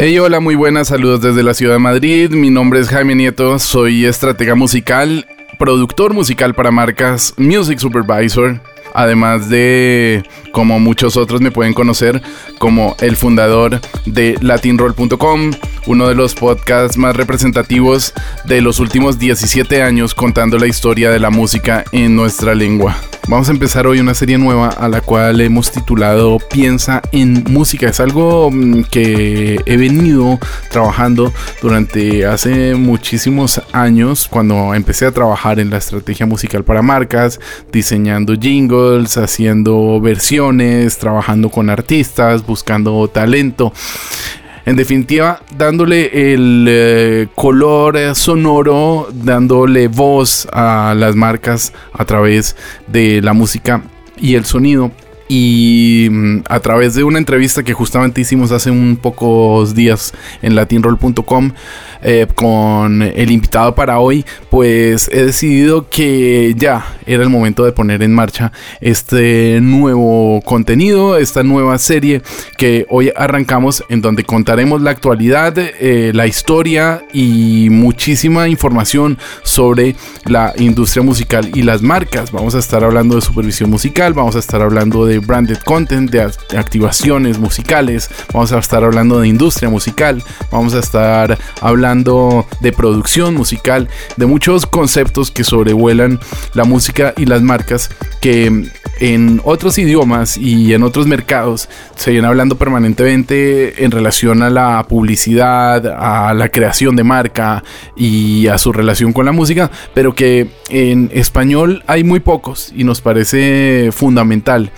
Hey, 0.00 0.16
hola, 0.20 0.38
muy 0.38 0.54
buenas, 0.54 0.86
saludos 0.86 1.22
desde 1.22 1.42
la 1.42 1.54
ciudad 1.54 1.72
de 1.72 1.80
Madrid. 1.80 2.30
Mi 2.30 2.50
nombre 2.50 2.78
es 2.78 2.88
Jaime 2.88 3.16
Nieto, 3.16 3.58
soy 3.58 4.04
estratega 4.06 4.54
musical, 4.54 5.26
productor 5.58 6.14
musical 6.14 6.54
para 6.54 6.70
marcas, 6.70 7.34
music 7.36 7.80
supervisor, 7.80 8.60
además 8.94 9.48
de, 9.50 10.22
como 10.52 10.78
muchos 10.78 11.16
otros 11.16 11.40
me 11.40 11.50
pueden 11.50 11.74
conocer, 11.74 12.22
como 12.60 12.94
el 13.00 13.16
fundador 13.16 13.80
de 14.06 14.38
latinroll.com, 14.40 15.50
uno 15.88 16.06
de 16.06 16.14
los 16.14 16.34
podcasts 16.34 16.98
más 16.98 17.16
representativos 17.16 18.12
de 18.44 18.60
los 18.60 18.78
últimos 18.78 19.18
17 19.18 19.82
años 19.82 20.14
contando 20.14 20.58
la 20.58 20.66
historia 20.66 21.10
de 21.10 21.18
la 21.18 21.30
música 21.30 21.82
en 21.92 22.14
nuestra 22.14 22.54
lengua. 22.54 22.96
Vamos 23.26 23.48
a 23.48 23.52
empezar 23.52 23.86
hoy 23.86 24.00
una 24.00 24.14
serie 24.14 24.38
nueva 24.38 24.68
a 24.68 24.88
la 24.88 25.00
cual 25.00 25.40
hemos 25.40 25.70
titulado 25.70 26.38
Piensa 26.38 27.02
en 27.12 27.44
música. 27.48 27.88
Es 27.88 28.00
algo 28.00 28.50
mm, 28.50 28.84
que 28.84 29.60
he 29.66 29.76
venido 29.76 30.38
trabajando 30.70 31.32
durante 31.60 32.24
hace 32.24 32.74
muchísimos 32.74 33.60
años 33.72 34.28
cuando 34.30 34.74
empecé 34.74 35.06
a 35.06 35.12
trabajar 35.12 35.58
en 35.58 35.70
la 35.70 35.76
estrategia 35.76 36.24
musical 36.24 36.64
para 36.64 36.80
marcas, 36.80 37.38
diseñando 37.72 38.34
jingles, 38.34 39.18
haciendo 39.18 40.00
versiones, 40.00 40.98
trabajando 40.98 41.50
con 41.50 41.70
artistas, 41.70 42.46
buscando 42.46 43.08
talento. 43.08 43.72
En 44.68 44.76
definitiva, 44.76 45.40
dándole 45.56 46.34
el 46.34 46.66
eh, 46.68 47.28
color 47.34 47.96
eh, 47.96 48.14
sonoro, 48.14 49.08
dándole 49.10 49.88
voz 49.88 50.46
a 50.52 50.94
las 50.94 51.16
marcas 51.16 51.72
a 51.90 52.04
través 52.04 52.54
de 52.86 53.22
la 53.22 53.32
música 53.32 53.82
y 54.18 54.34
el 54.34 54.44
sonido. 54.44 54.90
Y 55.26 56.08
mm, 56.10 56.40
a 56.50 56.60
través 56.60 56.94
de 56.94 57.02
una 57.02 57.16
entrevista 57.16 57.62
que 57.62 57.72
justamente 57.72 58.20
hicimos 58.20 58.52
hace 58.52 58.70
un 58.70 58.98
pocos 59.00 59.74
días 59.74 60.12
en 60.42 60.54
latinroll.com, 60.54 61.52
eh, 62.02 62.26
con 62.34 63.02
el 63.02 63.30
invitado 63.30 63.74
para 63.74 63.98
hoy, 63.98 64.24
pues 64.50 65.10
he 65.12 65.24
decidido 65.24 65.88
que 65.88 66.54
ya 66.56 66.86
era 67.06 67.22
el 67.22 67.28
momento 67.28 67.64
de 67.64 67.72
poner 67.72 68.02
en 68.02 68.14
marcha 68.14 68.52
este 68.80 69.58
nuevo 69.60 70.40
contenido, 70.42 71.16
esta 71.16 71.42
nueva 71.42 71.78
serie 71.78 72.22
que 72.56 72.86
hoy 72.88 73.10
arrancamos 73.16 73.82
en 73.88 74.00
donde 74.00 74.22
contaremos 74.24 74.80
la 74.80 74.90
actualidad, 74.90 75.54
eh, 75.58 76.12
la 76.14 76.26
historia 76.26 77.02
y 77.12 77.68
muchísima 77.70 78.48
información 78.48 79.18
sobre 79.42 79.96
la 80.24 80.52
industria 80.56 81.02
musical 81.02 81.50
y 81.54 81.62
las 81.62 81.82
marcas. 81.82 82.30
Vamos 82.30 82.54
a 82.54 82.60
estar 82.60 82.84
hablando 82.84 83.16
de 83.16 83.22
supervisión 83.22 83.70
musical, 83.70 84.12
vamos 84.12 84.36
a 84.36 84.38
estar 84.38 84.62
hablando 84.62 85.04
de 85.04 85.18
branded 85.18 85.58
content, 85.64 86.10
de 86.10 86.22
activaciones 86.56 87.38
musicales, 87.38 88.08
vamos 88.32 88.52
a 88.52 88.58
estar 88.58 88.84
hablando 88.84 89.20
de 89.20 89.28
industria 89.28 89.68
musical, 89.68 90.22
vamos 90.52 90.74
a 90.74 90.78
estar 90.78 91.36
hablando 91.60 91.87
de 91.94 92.72
producción 92.72 93.34
musical, 93.34 93.88
de 94.16 94.26
muchos 94.26 94.66
conceptos 94.66 95.30
que 95.30 95.42
sobrevuelan 95.42 96.20
la 96.54 96.64
música 96.64 97.14
y 97.16 97.24
las 97.24 97.40
marcas 97.40 97.90
que 98.20 98.70
en 99.00 99.40
otros 99.44 99.78
idiomas 99.78 100.36
y 100.36 100.74
en 100.74 100.82
otros 100.82 101.06
mercados 101.06 101.68
se 101.96 102.10
viene 102.10 102.26
hablando 102.26 102.56
permanentemente 102.56 103.84
en 103.84 103.90
relación 103.90 104.42
a 104.42 104.50
la 104.50 104.84
publicidad, 104.88 105.86
a 105.86 106.34
la 106.34 106.48
creación 106.48 106.96
de 106.96 107.04
marca 107.04 107.62
y 107.96 108.48
a 108.48 108.58
su 108.58 108.72
relación 108.72 109.12
con 109.12 109.24
la 109.26 109.32
música, 109.32 109.70
pero 109.94 110.14
que 110.14 110.48
en 110.68 111.10
español 111.14 111.84
hay 111.86 112.04
muy 112.04 112.20
pocos 112.20 112.72
y 112.76 112.84
nos 112.84 113.00
parece 113.00 113.90
fundamental 113.92 114.72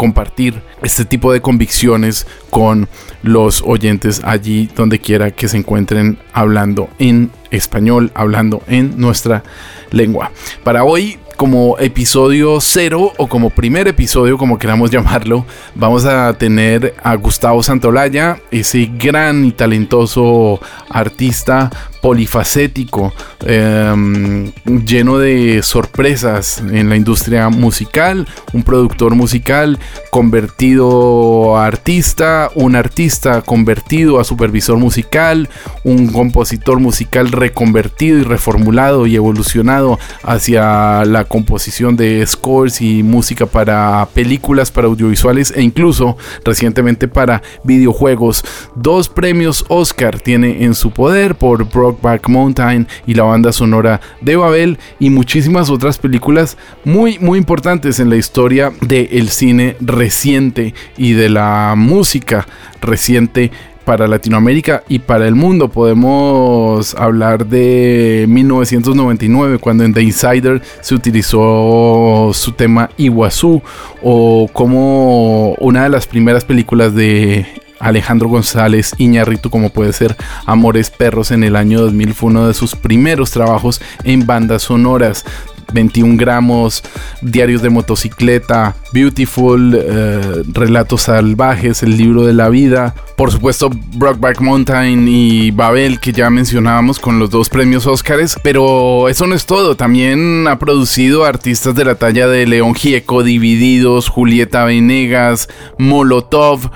compartir 0.00 0.62
este 0.80 1.04
tipo 1.04 1.30
de 1.30 1.42
convicciones 1.42 2.26
con 2.48 2.88
los 3.22 3.62
oyentes 3.66 4.22
allí 4.24 4.66
donde 4.74 4.98
quiera 4.98 5.30
que 5.30 5.46
se 5.46 5.58
encuentren 5.58 6.16
hablando 6.32 6.88
en 6.98 7.30
español, 7.50 8.10
hablando 8.14 8.62
en 8.66 8.98
nuestra 8.98 9.42
lengua. 9.90 10.30
Para 10.64 10.84
hoy 10.84 11.18
como 11.36 11.76
episodio 11.78 12.62
cero 12.62 13.12
o 13.18 13.26
como 13.26 13.50
primer 13.50 13.88
episodio, 13.88 14.38
como 14.38 14.58
queramos 14.58 14.90
llamarlo, 14.94 15.44
vamos 15.74 16.06
a 16.06 16.32
tener 16.32 16.94
a 17.02 17.14
Gustavo 17.16 17.62
Santolaya, 17.62 18.40
ese 18.50 18.90
gran 18.96 19.44
y 19.44 19.52
talentoso 19.52 20.60
artista 20.88 21.70
polifacético, 22.00 23.12
em, 23.46 24.52
lleno 24.84 25.18
de 25.18 25.62
sorpresas 25.62 26.62
en 26.70 26.88
la 26.88 26.96
industria 26.96 27.48
musical, 27.48 28.26
un 28.52 28.62
productor 28.62 29.14
musical 29.14 29.78
convertido 30.10 31.56
a 31.56 31.66
artista, 31.66 32.50
un 32.54 32.76
artista 32.76 33.42
convertido 33.42 34.20
a 34.20 34.24
supervisor 34.24 34.76
musical, 34.76 35.48
un 35.84 36.08
compositor 36.08 36.80
musical 36.80 37.32
reconvertido 37.32 38.18
y 38.18 38.22
reformulado 38.22 39.06
y 39.06 39.16
evolucionado 39.16 39.98
hacia 40.22 41.04
la 41.04 41.24
composición 41.24 41.96
de 41.96 42.26
scores 42.26 42.80
y 42.80 43.02
música 43.02 43.46
para 43.46 44.06
películas, 44.14 44.70
para 44.70 44.88
audiovisuales 44.88 45.52
e 45.56 45.62
incluso 45.62 46.16
recientemente 46.44 47.08
para 47.08 47.42
videojuegos. 47.64 48.44
Dos 48.74 49.08
premios 49.08 49.64
Oscar 49.68 50.20
tiene 50.20 50.64
en 50.64 50.74
su 50.74 50.90
poder 50.90 51.34
por 51.34 51.66
Back 52.00 52.28
Mountain 52.28 52.88
y 53.06 53.14
la 53.14 53.24
banda 53.30 53.52
sonora 53.52 54.00
de 54.20 54.36
Babel 54.36 54.78
y 54.98 55.10
muchísimas 55.10 55.70
otras 55.70 55.98
películas 55.98 56.56
muy 56.84 57.18
muy 57.18 57.38
importantes 57.38 58.00
en 58.00 58.10
la 58.10 58.16
historia 58.16 58.72
del 58.80 59.28
cine 59.28 59.76
reciente 59.80 60.74
y 60.96 61.12
de 61.12 61.30
la 61.30 61.74
música 61.76 62.46
reciente 62.80 63.50
para 63.90 64.06
Latinoamérica 64.06 64.84
y 64.88 65.00
para 65.00 65.26
el 65.26 65.34
mundo. 65.34 65.68
Podemos 65.68 66.94
hablar 66.94 67.46
de 67.46 68.24
1999, 68.28 69.58
cuando 69.58 69.84
en 69.84 69.92
The 69.92 70.02
Insider 70.02 70.62
se 70.80 70.94
utilizó 70.94 72.30
su 72.32 72.52
tema 72.52 72.90
Iguazú, 72.96 73.62
o 74.00 74.48
como 74.52 75.54
una 75.54 75.82
de 75.82 75.88
las 75.88 76.06
primeras 76.06 76.44
películas 76.44 76.94
de 76.94 77.46
Alejandro 77.80 78.28
González 78.28 78.94
Iñarritu, 78.98 79.50
como 79.50 79.70
puede 79.70 79.92
ser 79.92 80.16
Amores 80.46 80.90
Perros 80.90 81.30
en 81.30 81.42
el 81.42 81.56
año 81.56 81.80
2000, 81.80 82.14
fue 82.14 82.30
uno 82.30 82.46
de 82.46 82.54
sus 82.54 82.76
primeros 82.76 83.30
trabajos 83.30 83.80
en 84.04 84.26
bandas 84.26 84.62
sonoras. 84.62 85.24
21 85.72 86.16
gramos, 86.16 86.82
diarios 87.22 87.62
de 87.62 87.70
motocicleta, 87.70 88.74
Beautiful, 88.92 89.78
eh, 89.80 90.42
Relatos 90.52 91.02
Salvajes, 91.02 91.82
El 91.82 91.96
libro 91.96 92.24
de 92.24 92.34
la 92.34 92.48
vida, 92.48 92.94
por 93.16 93.30
supuesto 93.30 93.70
Brockback 93.96 94.40
Mountain 94.40 95.06
y 95.06 95.50
Babel 95.50 96.00
que 96.00 96.12
ya 96.12 96.30
mencionábamos 96.30 96.98
con 96.98 97.18
los 97.18 97.30
dos 97.30 97.48
premios 97.48 97.86
Oscars, 97.86 98.38
pero 98.42 99.08
eso 99.08 99.26
no 99.26 99.34
es 99.34 99.46
todo, 99.46 99.76
también 99.76 100.46
ha 100.48 100.58
producido 100.58 101.24
artistas 101.24 101.74
de 101.74 101.84
la 101.84 101.96
talla 101.96 102.26
de 102.28 102.46
León 102.46 102.74
Gieco, 102.74 103.22
Divididos, 103.22 104.08
Julieta 104.08 104.64
Venegas, 104.64 105.48
Molotov, 105.78 106.70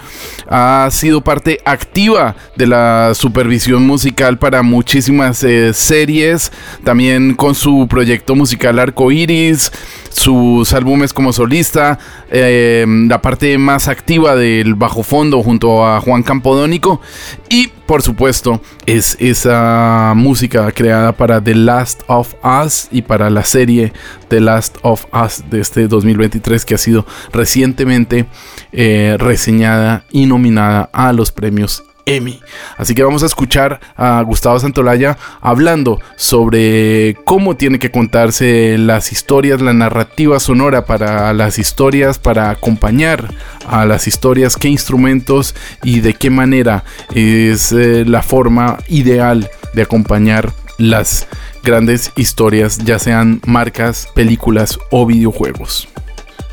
ha 0.49 0.89
sido 0.91 1.23
parte 1.23 1.61
activa 1.65 2.37
de 2.57 2.67
la 2.67 3.13
supervisión 3.15 3.87
musical 3.87 4.39
para 4.39 4.63
muchísimas 4.63 5.43
eh, 5.45 5.73
series, 5.73 6.53
también 6.85 7.35
con 7.35 7.55
su 7.55 7.87
proyecto 7.89 8.35
musical 8.35 8.79
Arco 8.85 9.11
Iris, 9.11 9.73
sus 10.11 10.73
álbumes 10.73 11.13
como 11.13 11.33
solista, 11.33 11.99
eh, 12.31 12.87
la 13.09 13.21
parte 13.21 13.59
más 13.59 13.89
activa 13.89 14.37
del 14.37 14.75
bajo 14.75 15.03
fondo 15.03 15.43
junto 15.43 15.87
a 15.87 16.01
Juan 16.01 16.23
Campodónico 16.23 17.01
y 17.49 17.69
por 17.87 18.03
supuesto 18.03 18.61
es 18.87 19.17
esa 19.21 20.13
música 20.17 20.71
creada 20.73 21.13
para 21.13 21.43
The 21.43 21.55
Last 21.55 22.03
of 22.07 22.35
Us 22.45 22.89
y 22.91 23.03
para 23.03 23.29
la 23.31 23.45
serie 23.45 23.93
The 24.29 24.41
Last 24.41 24.77
of 24.83 25.05
Us 25.13 25.45
de 25.51 25.61
este 25.61 25.89
2023 25.89 26.65
que 26.65 26.75
ha 26.75 26.79
sido 26.79 27.07
recientemente 27.33 28.27
eh, 28.73 29.17
reseñada 29.19 30.05
y 30.11 30.27
nominada 30.27 30.89
a 30.93 31.13
los 31.13 31.33
premios 31.33 31.85
Emmy. 32.07 32.41
Así 32.77 32.95
que 32.95 33.03
vamos 33.03 33.23
a 33.23 33.27
escuchar 33.27 33.81
a 33.97 34.23
Gustavo 34.23 34.59
Santolaya 34.59 35.17
hablando 35.41 36.01
sobre 36.17 37.17
cómo 37.25 37.57
tiene 37.57 37.79
que 37.79 37.91
contarse 37.91 38.77
las 38.79 39.13
historias, 39.13 39.61
la 39.61 39.73
narrativa 39.73 40.41
sonora 40.41 40.85
para 40.85 41.33
las 41.33 41.59
historias, 41.59 42.19
para 42.19 42.51
acompañar 42.51 43.33
a 43.67 43.85
las 43.85 44.07
historias, 44.07 44.57
qué 44.57 44.69
instrumentos 44.69 45.55
y 45.83 46.01
de 46.01 46.15
qué 46.15 46.31
manera 46.31 46.85
es 47.15 47.73
eh, 47.73 48.05
la 48.07 48.23
forma 48.23 48.79
ideal 48.89 49.51
de 49.73 49.83
acompañar 49.83 50.53
las 50.79 51.27
grandes 51.63 52.13
historias, 52.17 52.79
ya 52.79 52.99
sean 52.99 53.41
marcas, 53.47 54.09
películas 54.15 54.79
o 54.91 55.07
videojuegos. 55.07 55.89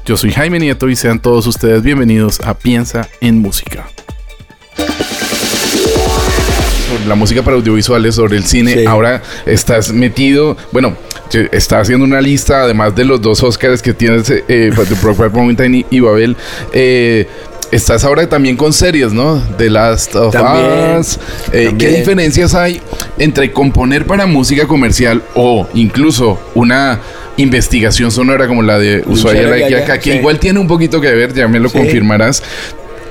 Yo 0.06 0.18
soy 0.18 0.31
Jaime 0.31 0.59
Nieto 0.59 0.89
y 0.89 0.95
sean 0.95 1.19
todos 1.19 1.45
ustedes 1.48 1.83
bienvenidos 1.83 2.39
a 2.42 2.56
Piensa 2.56 3.07
en 3.19 3.39
Música 3.39 3.88
la 7.08 7.16
música 7.16 7.42
para 7.42 7.58
audiovisuales, 7.58 8.16
sobre 8.16 8.38
el 8.38 8.46
cine. 8.46 8.86
Ahora 8.88 9.22
estás 9.46 9.92
metido, 9.92 10.58
bueno, 10.72 10.96
estás 11.52 11.84
haciendo 11.84 12.06
una 12.06 12.22
lista, 12.22 12.64
además 12.64 12.96
de 12.96 13.06
los 13.06 13.22
dos 13.22 13.42
Oscars 13.44 13.82
que 13.82 13.94
tienes, 13.94 14.30
eh, 14.30 14.42
de 14.48 15.30
Mountain 15.34 15.86
y, 15.90 16.00
Babel. 16.00 16.36
Eh, 16.74 17.28
estás 17.72 18.04
ahora 18.04 18.28
también 18.28 18.58
con 18.58 18.74
series, 18.74 19.14
¿no? 19.14 19.42
The 19.58 19.70
Last 19.70 20.16
of 20.16 20.36
Us. 20.36 21.20
Eh, 21.52 21.74
¿Qué 21.78 21.90
diferencias 21.90 22.54
hay 22.54 22.82
entre 23.18 23.52
componer 23.52 24.06
para 24.06 24.26
música 24.26 24.68
comercial 24.68 25.24
o 25.36 25.68
incluso 25.74 26.40
una 26.54 27.00
investigación 27.38 28.12
sonora 28.12 28.48
como 28.48 28.62
la 28.62 28.78
de 28.78 29.04
Ushuaia 29.06 29.48
la 29.48 30.00
que 30.00 30.16
igual 30.16 30.40
tiene 30.40 30.60
un 30.60 30.68
poquito 30.68 31.00
que 31.00 31.12
ver, 31.12 31.34
ya 31.34 31.48
me 31.48 31.60
lo 31.60 31.70
confirmarás, 31.70 32.44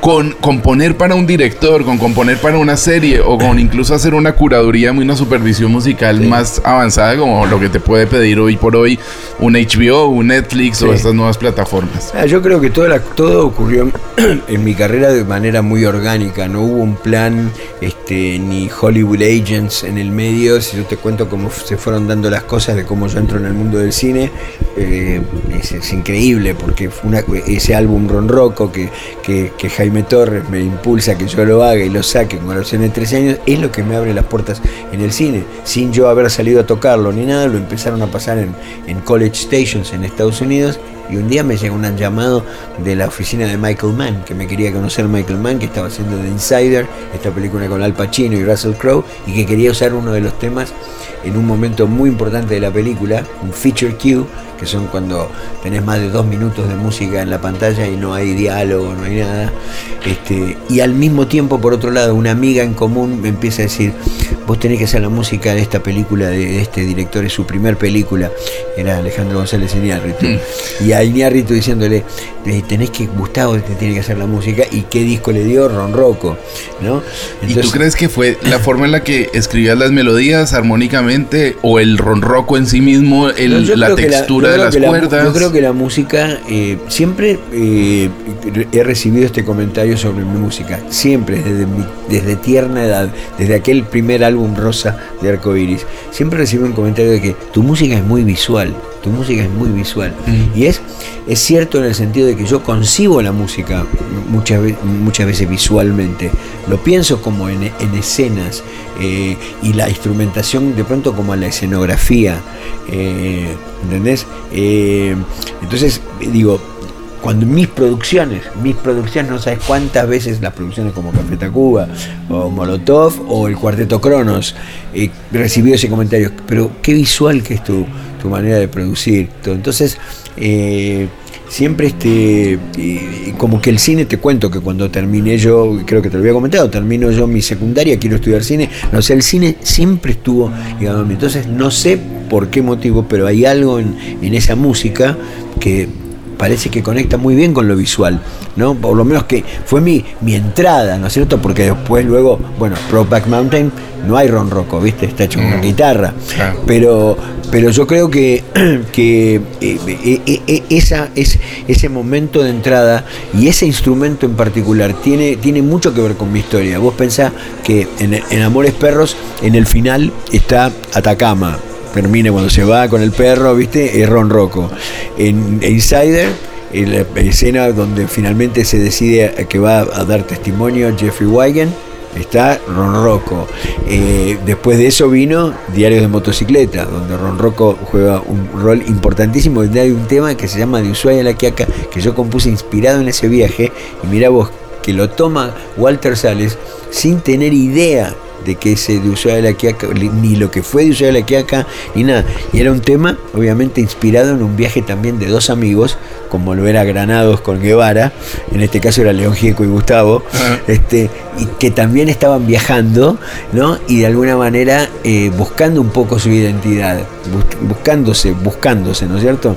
con 0.01 0.33
componer 0.33 0.97
para 0.97 1.15
un 1.15 1.27
director, 1.27 1.85
con 1.85 1.99
componer 1.99 2.39
para 2.39 2.57
una 2.59 2.77
serie 2.77 3.21
o 3.21 3.39
con 3.39 3.59
incluso 3.59 3.95
hacer 3.95 4.15
una 4.15 4.33
curaduría, 4.33 4.93
una 4.93 5.17
supervisión 5.17 5.71
musical 5.71 6.21
más 6.23 6.61
avanzada 6.65 7.17
como 7.17 7.47
lo 7.47 7.61
que 7.61 7.69
te 7.69 7.81
puede 7.81 8.07
pedir 8.07 8.41
hoy 8.41 8.57
por 8.57 8.77
hoy 8.77 8.99
un 9.39 9.55
HBO, 9.55 10.09
un 10.09 10.29
Netflix 10.29 10.83
o 10.83 10.93
estas 10.93 11.15
nuevas 11.15 11.37
plataformas. 11.37 12.13
Ah, 12.15 12.27
yo 12.27 12.41
creo 12.41 12.61
que 12.61 12.71
todo, 12.71 12.89
todo 13.15 13.47
ocurrió 13.47 13.91
en 14.49 14.65
mi 14.65 14.75
carrera 14.75 15.13
de 15.13 15.25
manera 15.25 15.63
muy 15.63 15.85
orgánica, 15.85 16.49
no 16.49 16.63
hubo 16.63 16.83
un 16.83 16.97
plan 16.97 17.51
este, 17.81 18.39
ni 18.39 18.71
Hollywood 18.71 19.23
Agents 19.23 19.85
en 19.85 19.99
el 19.99 20.11
medio, 20.11 20.61
si 20.61 20.79
yo 20.79 20.85
te 20.85 20.97
cuento 20.97 21.29
cómo 21.29 21.51
se 21.51 21.77
fueron 21.77 22.09
dando 22.09 22.31
las 22.31 22.45
cosas 22.45 22.77
de 22.77 22.85
cómo 22.85 23.07
yo 23.07 23.19
entro 23.19 23.39
en 23.39 23.47
el 23.47 23.55
mundo 23.55 23.79
del 23.79 23.93
cine, 23.93 24.31
eh, 24.77 25.21
es, 25.59 25.93
increíble 25.93 26.55
porque 26.55 26.89
fue 26.89 27.25
ese 27.47 27.75
álbum 27.75 28.09
Ronroco 28.09 28.71
que, 28.71 28.89
que, 29.23 29.53
que 29.59 29.69
Jaime 29.69 29.90
me 29.91 30.03
Torres 30.03 30.49
me 30.49 30.61
impulsa 30.61 31.19
que 31.19 31.27
yo 31.27 31.45
lo 31.45 31.63
haga 31.63 31.83
y 31.83 31.91
lo 31.91 32.03
saque 32.03 32.39
con 32.39 32.55
los 32.57 32.71
de 32.71 32.89
13 32.89 33.17
años, 33.17 33.39
es 33.47 33.59
lo 33.59 33.71
que 33.71 33.83
me 33.83 33.97
abre 33.97 34.15
las 34.15 34.25
puertas 34.25 34.63
en 34.93 35.01
el 35.01 35.13
cine. 35.13 35.45
Sin 35.65 35.93
yo 35.93 36.09
haber 36.09 36.31
salido 36.31 36.61
a 36.61 36.67
tocarlo 36.67 37.13
ni 37.13 37.27
nada, 37.27 37.47
lo 37.47 37.59
empezaron 37.59 38.01
a 38.03 38.07
pasar 38.07 38.39
en, 38.39 38.55
en 38.87 39.01
College 39.01 39.35
Stations 39.35 39.93
en 39.93 40.05
Estados 40.05 40.41
Unidos 40.41 40.81
y 41.11 41.17
un 41.17 41.29
día 41.29 41.43
me 41.43 41.57
llegó 41.57 41.75
un 41.75 41.97
llamado 41.97 42.45
de 42.79 42.95
la 42.95 43.07
oficina 43.07 43.47
de 43.47 43.57
Michael 43.57 43.95
Mann, 43.95 44.25
que 44.25 44.35
me 44.35 44.47
quería 44.47 44.73
conocer 44.73 45.09
Michael 45.09 45.39
Mann, 45.39 45.59
que 45.59 45.67
estaba 45.67 45.89
haciendo 45.89 46.17
The 46.17 46.29
Insider, 46.29 46.87
esta 47.13 47.31
película 47.31 47.67
con 47.67 47.83
Al 47.83 47.95
Pacino 47.95 48.37
y 48.37 48.45
Russell 48.45 48.75
Crowe, 48.75 49.05
y 49.27 49.35
que 49.35 49.47
quería 49.47 49.73
usar 49.73 49.93
uno 49.93 50.13
de 50.13 50.21
los 50.21 50.39
temas 50.39 50.73
en 51.25 51.37
un 51.37 51.47
momento 51.47 51.87
muy 51.87 52.11
importante 52.11 52.55
de 52.55 52.61
la 52.61 52.71
película, 52.71 53.25
un 53.43 53.53
feature 53.53 53.95
cue, 53.97 54.25
que 54.59 54.67
son 54.67 54.87
cuando 54.89 55.31
tenés 55.63 55.85
más 55.85 55.99
de 55.99 56.11
dos 56.11 56.27
minutos 56.27 56.69
de 56.69 56.75
música 56.75 57.23
en 57.23 57.31
la 57.31 57.41
pantalla 57.41 57.87
y 57.87 57.97
no 57.97 58.15
hay 58.15 58.35
diálogo, 58.35 58.95
no 58.95 59.05
hay 59.05 59.17
nada. 59.17 59.53
Este, 60.05 60.59
y 60.69 60.81
al 60.81 60.93
mismo 60.93 61.27
tiempo, 61.27 61.61
por 61.61 61.73
otro 61.73 61.91
lado, 61.91 62.15
una 62.15 62.31
amiga 62.31 62.63
en 62.63 62.75
común 62.75 63.21
me 63.21 63.29
empieza 63.29 63.63
a 63.63 63.65
decir, 63.65 63.95
vos 64.47 64.59
tenés 64.59 64.79
que 64.79 64.85
hacer 64.85 65.01
la 65.03 65.09
música 65.09 65.55
de 65.55 65.61
esta 65.61 65.83
película, 65.83 66.29
de 66.29 66.61
este 66.61 66.83
director, 66.83 67.25
es 67.25 67.33
su 67.33 67.47
primer 67.47 67.77
película, 67.77 68.31
era 68.77 68.99
Alejandro 68.99 69.39
González 69.39 69.75
Iñárritu. 69.75 70.27
Mm. 70.27 70.87
Y 70.87 70.93
a 70.93 71.05
Iñárritu 71.05 71.55
diciéndole, 71.55 72.05
tenés 72.69 72.91
que, 72.91 73.07
Gustavo 73.07 73.59
te 73.59 73.75
tiene 73.75 73.95
que 73.95 74.01
hacer 74.01 74.19
la 74.19 74.27
música, 74.27 74.65
y 74.71 74.83
qué 74.83 75.03
disco 75.03 75.33
le 75.33 75.45
dio 75.45 75.69
Ron 75.69 75.93
Rocco, 75.93 76.37
¿no? 76.81 77.03
¿Y 77.47 77.55
tú 77.55 77.71
crees 77.71 77.97
que 77.97 78.09
fue 78.09 78.39
la 78.43 78.59
forma 78.59 78.87
en 78.87 78.93
la 78.93 79.05
que 79.05 79.31
escribías 79.35 79.79
las 79.79 79.93
melodías 79.93 80.53
armónicamente, 80.53 81.57
o 81.63 81.79
el 81.79 81.99
Ron 81.99 82.23
Rocco 82.23 82.57
en 82.57 82.67
sí 82.67 82.81
mismo, 82.81 83.29
la 83.29 83.95
textura 83.95 84.51
de 84.51 84.59
las 84.59 84.77
cuerdas? 84.77 85.25
yo 85.25 85.33
creo 85.33 85.53
que 85.53 85.61
la 85.61 85.73
música, 85.73 86.41
eh, 86.49 86.79
siempre 86.89 87.39
eh, 87.53 88.09
he 88.73 88.83
recibido 88.83 89.27
este 89.27 89.45
comentario 89.45 89.97
sobre 89.97 90.25
mi 90.25 90.39
música, 90.39 90.81
siempre, 90.89 91.43
desde, 91.43 91.67
desde 92.09 92.37
tierna 92.37 92.85
edad, 92.85 93.11
desde 93.39 93.55
aquel 93.55 93.85
primer 93.85 94.25
álbum 94.31 94.55
rosa 94.57 94.97
de 95.21 95.29
arco 95.29 95.57
iris. 95.57 95.87
Siempre 96.11 96.39
recibo 96.39 96.65
un 96.65 96.73
comentario 96.73 97.11
de 97.13 97.21
que 97.21 97.37
tu 97.53 97.63
música 97.63 97.97
es 97.97 98.05
muy 98.05 98.25
visual, 98.25 98.75
tu 99.03 99.11
música 99.11 99.43
es 99.43 99.51
muy 99.51 99.69
visual. 99.71 100.15
Mm. 100.27 100.59
Y 100.59 100.65
es, 100.67 100.81
es 101.27 101.39
cierto 101.39 101.79
en 101.79 101.85
el 101.85 101.95
sentido 101.95 102.27
de 102.27 102.37
que 102.37 102.45
yo 102.45 102.63
concibo 102.63 103.21
la 103.23 103.33
música 103.33 103.85
muchas, 104.29 104.61
muchas 104.85 105.27
veces 105.27 105.49
visualmente. 105.49 106.31
Lo 106.69 106.83
pienso 106.83 107.21
como 107.21 107.49
en, 107.49 107.71
escenas 107.99 108.63
eh, 109.01 109.37
y 109.63 109.73
la 109.73 109.89
instrumentación 109.89 110.77
de 110.77 110.85
pronto 110.85 111.15
como 111.15 111.35
la 111.37 111.47
escenografía. 111.47 112.41
Eh, 112.91 113.55
¿Entendés? 113.83 114.27
Eh, 114.53 115.17
entonces, 115.63 116.01
digo, 116.21 116.61
cuando 117.23 117.47
mis 117.47 117.69
producciones, 117.69 118.43
mis 118.63 118.77
producciones, 118.77 119.31
no 119.31 119.39
sabes 119.39 119.61
cuántas 119.67 120.09
veces 120.09 120.41
las 120.41 120.53
producciones 120.53 120.93
como 120.93 121.13
Café 121.13 121.37
Tacuba 121.37 121.89
o 122.29 122.49
Molotov 122.51 123.15
o 123.29 123.49
el 123.49 123.57
Cuarteto 123.57 124.01
Cronos, 124.01 124.55
he 124.95 125.11
recibido 125.33 125.77
ese 125.77 125.89
comentario, 125.89 126.31
pero 126.47 126.71
qué 126.83 126.95
visual 126.95 127.43
que 127.43 127.55
es 127.55 127.65
tu, 127.65 127.87
tu 128.21 128.29
manera 128.29 128.57
de 128.57 128.69
producir. 128.69 129.29
Entonces, 129.45 129.99
eh, 130.37 131.09
siempre 131.49 131.89
este, 131.89 132.59
como 133.37 133.61
que 133.61 133.71
el 133.71 133.79
cine, 133.79 134.07
te 134.07 134.19
cuento 134.19 134.51
que 134.51 134.61
cuando 134.61 134.91
terminé 134.91 135.37
yo, 135.37 135.79
creo 135.85 136.01
que 136.01 136.09
te 136.09 136.17
lo 136.17 136.21
había 136.21 136.33
comentado, 136.33 136.71
termino 136.71 137.11
yo 137.11 137.27
mi 137.27 137.43
secundaria, 137.43 137.99
quiero 137.99 138.17
estudiar 138.17 138.45
cine, 138.45 138.71
no 138.93 139.03
sé, 139.03 139.15
el 139.15 139.23
cine 139.23 139.57
siempre 139.61 140.13
estuvo, 140.13 140.51
digamos, 140.79 141.11
entonces 141.11 141.47
no 141.47 141.71
sé 141.71 141.99
por 142.31 142.49
qué 142.49 142.63
motivo, 142.63 143.07
pero 143.09 143.27
hay 143.27 143.45
algo 143.45 143.81
en, 143.81 143.97
en 144.23 144.35
esa 144.35 144.55
música 144.55 145.19
que 145.59 145.89
parece 146.41 146.71
que 146.71 146.83
conecta 146.83 147.19
muy 147.19 147.35
bien 147.35 147.53
con 147.53 147.69
lo 147.69 147.77
visual, 147.77 148.19
¿no? 148.57 148.75
Por 148.75 148.97
lo 148.97 149.05
menos 149.05 149.25
que 149.25 149.45
fue 149.67 149.83
mi, 149.83 150.03
mi 150.23 150.35
entrada, 150.35 150.97
¿no 150.97 151.09
es 151.09 151.13
cierto? 151.13 151.37
Porque 151.37 151.65
después 151.65 152.07
luego, 152.07 152.41
bueno, 152.59 152.77
Back 153.11 153.27
Mountain 153.27 153.71
no 154.07 154.17
hay 154.17 154.29
ron 154.29 154.51
roco, 154.51 154.81
¿viste? 154.81 155.05
Está 155.05 155.25
hecho 155.25 155.39
con 155.39 155.49
una 155.49 155.61
guitarra. 155.61 156.15
Pero, 156.67 157.15
pero 157.51 157.69
yo 157.69 157.87
creo 157.87 158.11
que, 158.11 158.43
que 158.93 159.35
eh, 159.61 159.79
eh, 159.87 160.41
eh, 160.47 160.63
esa, 160.71 161.11
es, 161.15 161.39
ese 161.69 161.91
momento 161.91 162.43
de 162.43 162.49
entrada 162.49 163.05
y 163.39 163.49
ese 163.49 163.67
instrumento 163.67 164.25
en 164.25 164.35
particular 164.35 164.95
tiene, 164.95 165.37
tiene 165.37 165.61
mucho 165.61 165.93
que 165.93 166.01
ver 166.01 166.15
con 166.15 166.33
mi 166.33 166.39
historia. 166.39 166.79
Vos 166.79 166.95
pensás 166.95 167.33
que 167.63 167.87
en, 167.99 168.15
en 168.15 168.43
Amores 168.43 168.73
Perros, 168.73 169.15
en 169.43 169.55
el 169.55 169.67
final 169.67 170.11
está 170.33 170.73
Atacama, 170.95 171.59
termina 171.93 172.31
cuando 172.33 172.51
se 172.51 172.65
va 172.65 172.89
con 172.89 173.03
el 173.03 173.13
perro, 173.13 173.55
¿viste? 173.55 174.03
Es 174.03 174.09
Ron 174.09 174.31
Rocco. 174.31 174.71
En 175.19 175.61
Insider, 175.63 176.29
en 176.73 176.93
la 176.93 177.21
escena 177.21 177.71
donde 177.73 178.07
finalmente 178.07 178.65
se 178.65 178.79
decide 178.79 179.47
que 179.49 179.59
va 179.59 179.81
a 179.81 180.05
dar 180.05 180.23
testimonio 180.25 180.95
Jeffrey 180.97 181.29
Wigan, 181.29 181.69
está 182.19 182.61
Ron 182.69 183.03
Rocco. 183.03 183.47
Eh, 183.87 184.39
después 184.45 184.79
de 184.79 184.87
eso 184.87 185.09
vino 185.09 185.53
Diarios 185.75 186.01
de 186.01 186.09
Motocicleta, 186.09 186.85
donde 186.85 187.17
Ron 187.17 187.39
Rocco 187.39 187.79
juega 187.91 188.21
un 188.21 188.49
rol 188.61 188.83
importantísimo, 188.87 189.61
hay 189.61 189.91
un 189.91 190.07
tema 190.07 190.35
que 190.35 190.49
se 190.49 190.59
llama 190.59 190.81
De 190.81 190.91
Ushuaia 190.91 191.21
a 191.21 191.25
la 191.25 191.35
Quiaca, 191.35 191.67
que 191.91 192.01
yo 192.01 192.15
compuse 192.15 192.49
inspirado 192.49 193.01
en 193.01 193.09
ese 193.09 193.29
viaje, 193.29 193.73
y 194.03 194.07
mira 194.07 194.29
vos, 194.29 194.51
que 194.83 194.93
lo 194.93 195.11
toma 195.11 195.55
Walter 195.77 196.17
Sales 196.17 196.57
sin 196.91 197.21
tener 197.21 197.53
idea 197.53 198.15
de 198.45 198.57
que 198.57 198.73
ese 198.73 199.01
de 199.01 199.09
Ushuaia 199.11 199.37
de 199.37 199.43
la 199.43 199.53
Quiaca, 199.55 199.89
ni 199.89 200.37
lo 200.37 200.51
que 200.51 200.63
fue 200.63 200.85
de 200.85 200.91
Ushuaia 200.91 201.13
de 201.13 201.21
la 201.21 201.27
Quiaca, 201.27 201.67
ni 201.95 202.05
nada. 202.05 202.25
Y 202.53 202.61
era 202.61 202.73
un 202.73 202.81
tema, 202.81 203.19
obviamente, 203.35 203.81
inspirado 203.81 204.35
en 204.35 204.43
un 204.43 204.57
viaje 204.57 204.83
también 204.83 205.19
de 205.19 205.27
dos 205.27 205.51
amigos, 205.51 205.99
como 206.31 206.55
lo 206.55 206.67
era 206.67 206.85
Granados 206.85 207.43
con 207.43 207.61
Guevara, 207.61 208.13
en 208.53 208.63
este 208.63 208.81
caso 208.81 209.03
era 209.03 209.13
León 209.13 209.35
Gieco 209.35 209.65
y 209.65 209.67
Gustavo, 209.67 210.23
este, 210.67 211.11
y 211.39 211.45
que 211.59 211.71
también 211.71 212.09
estaban 212.09 212.47
viajando, 212.47 213.19
¿no? 213.53 213.79
Y 213.89 214.01
de 214.01 214.07
alguna 214.07 214.37
manera 214.37 214.89
eh, 215.05 215.31
buscando 215.37 215.81
un 215.81 215.91
poco 215.91 216.19
su 216.19 216.31
identidad, 216.31 217.01
buscándose, 217.63 218.33
buscándose, 218.33 219.07
¿no 219.07 219.17
es 219.17 219.23
cierto? 219.23 219.57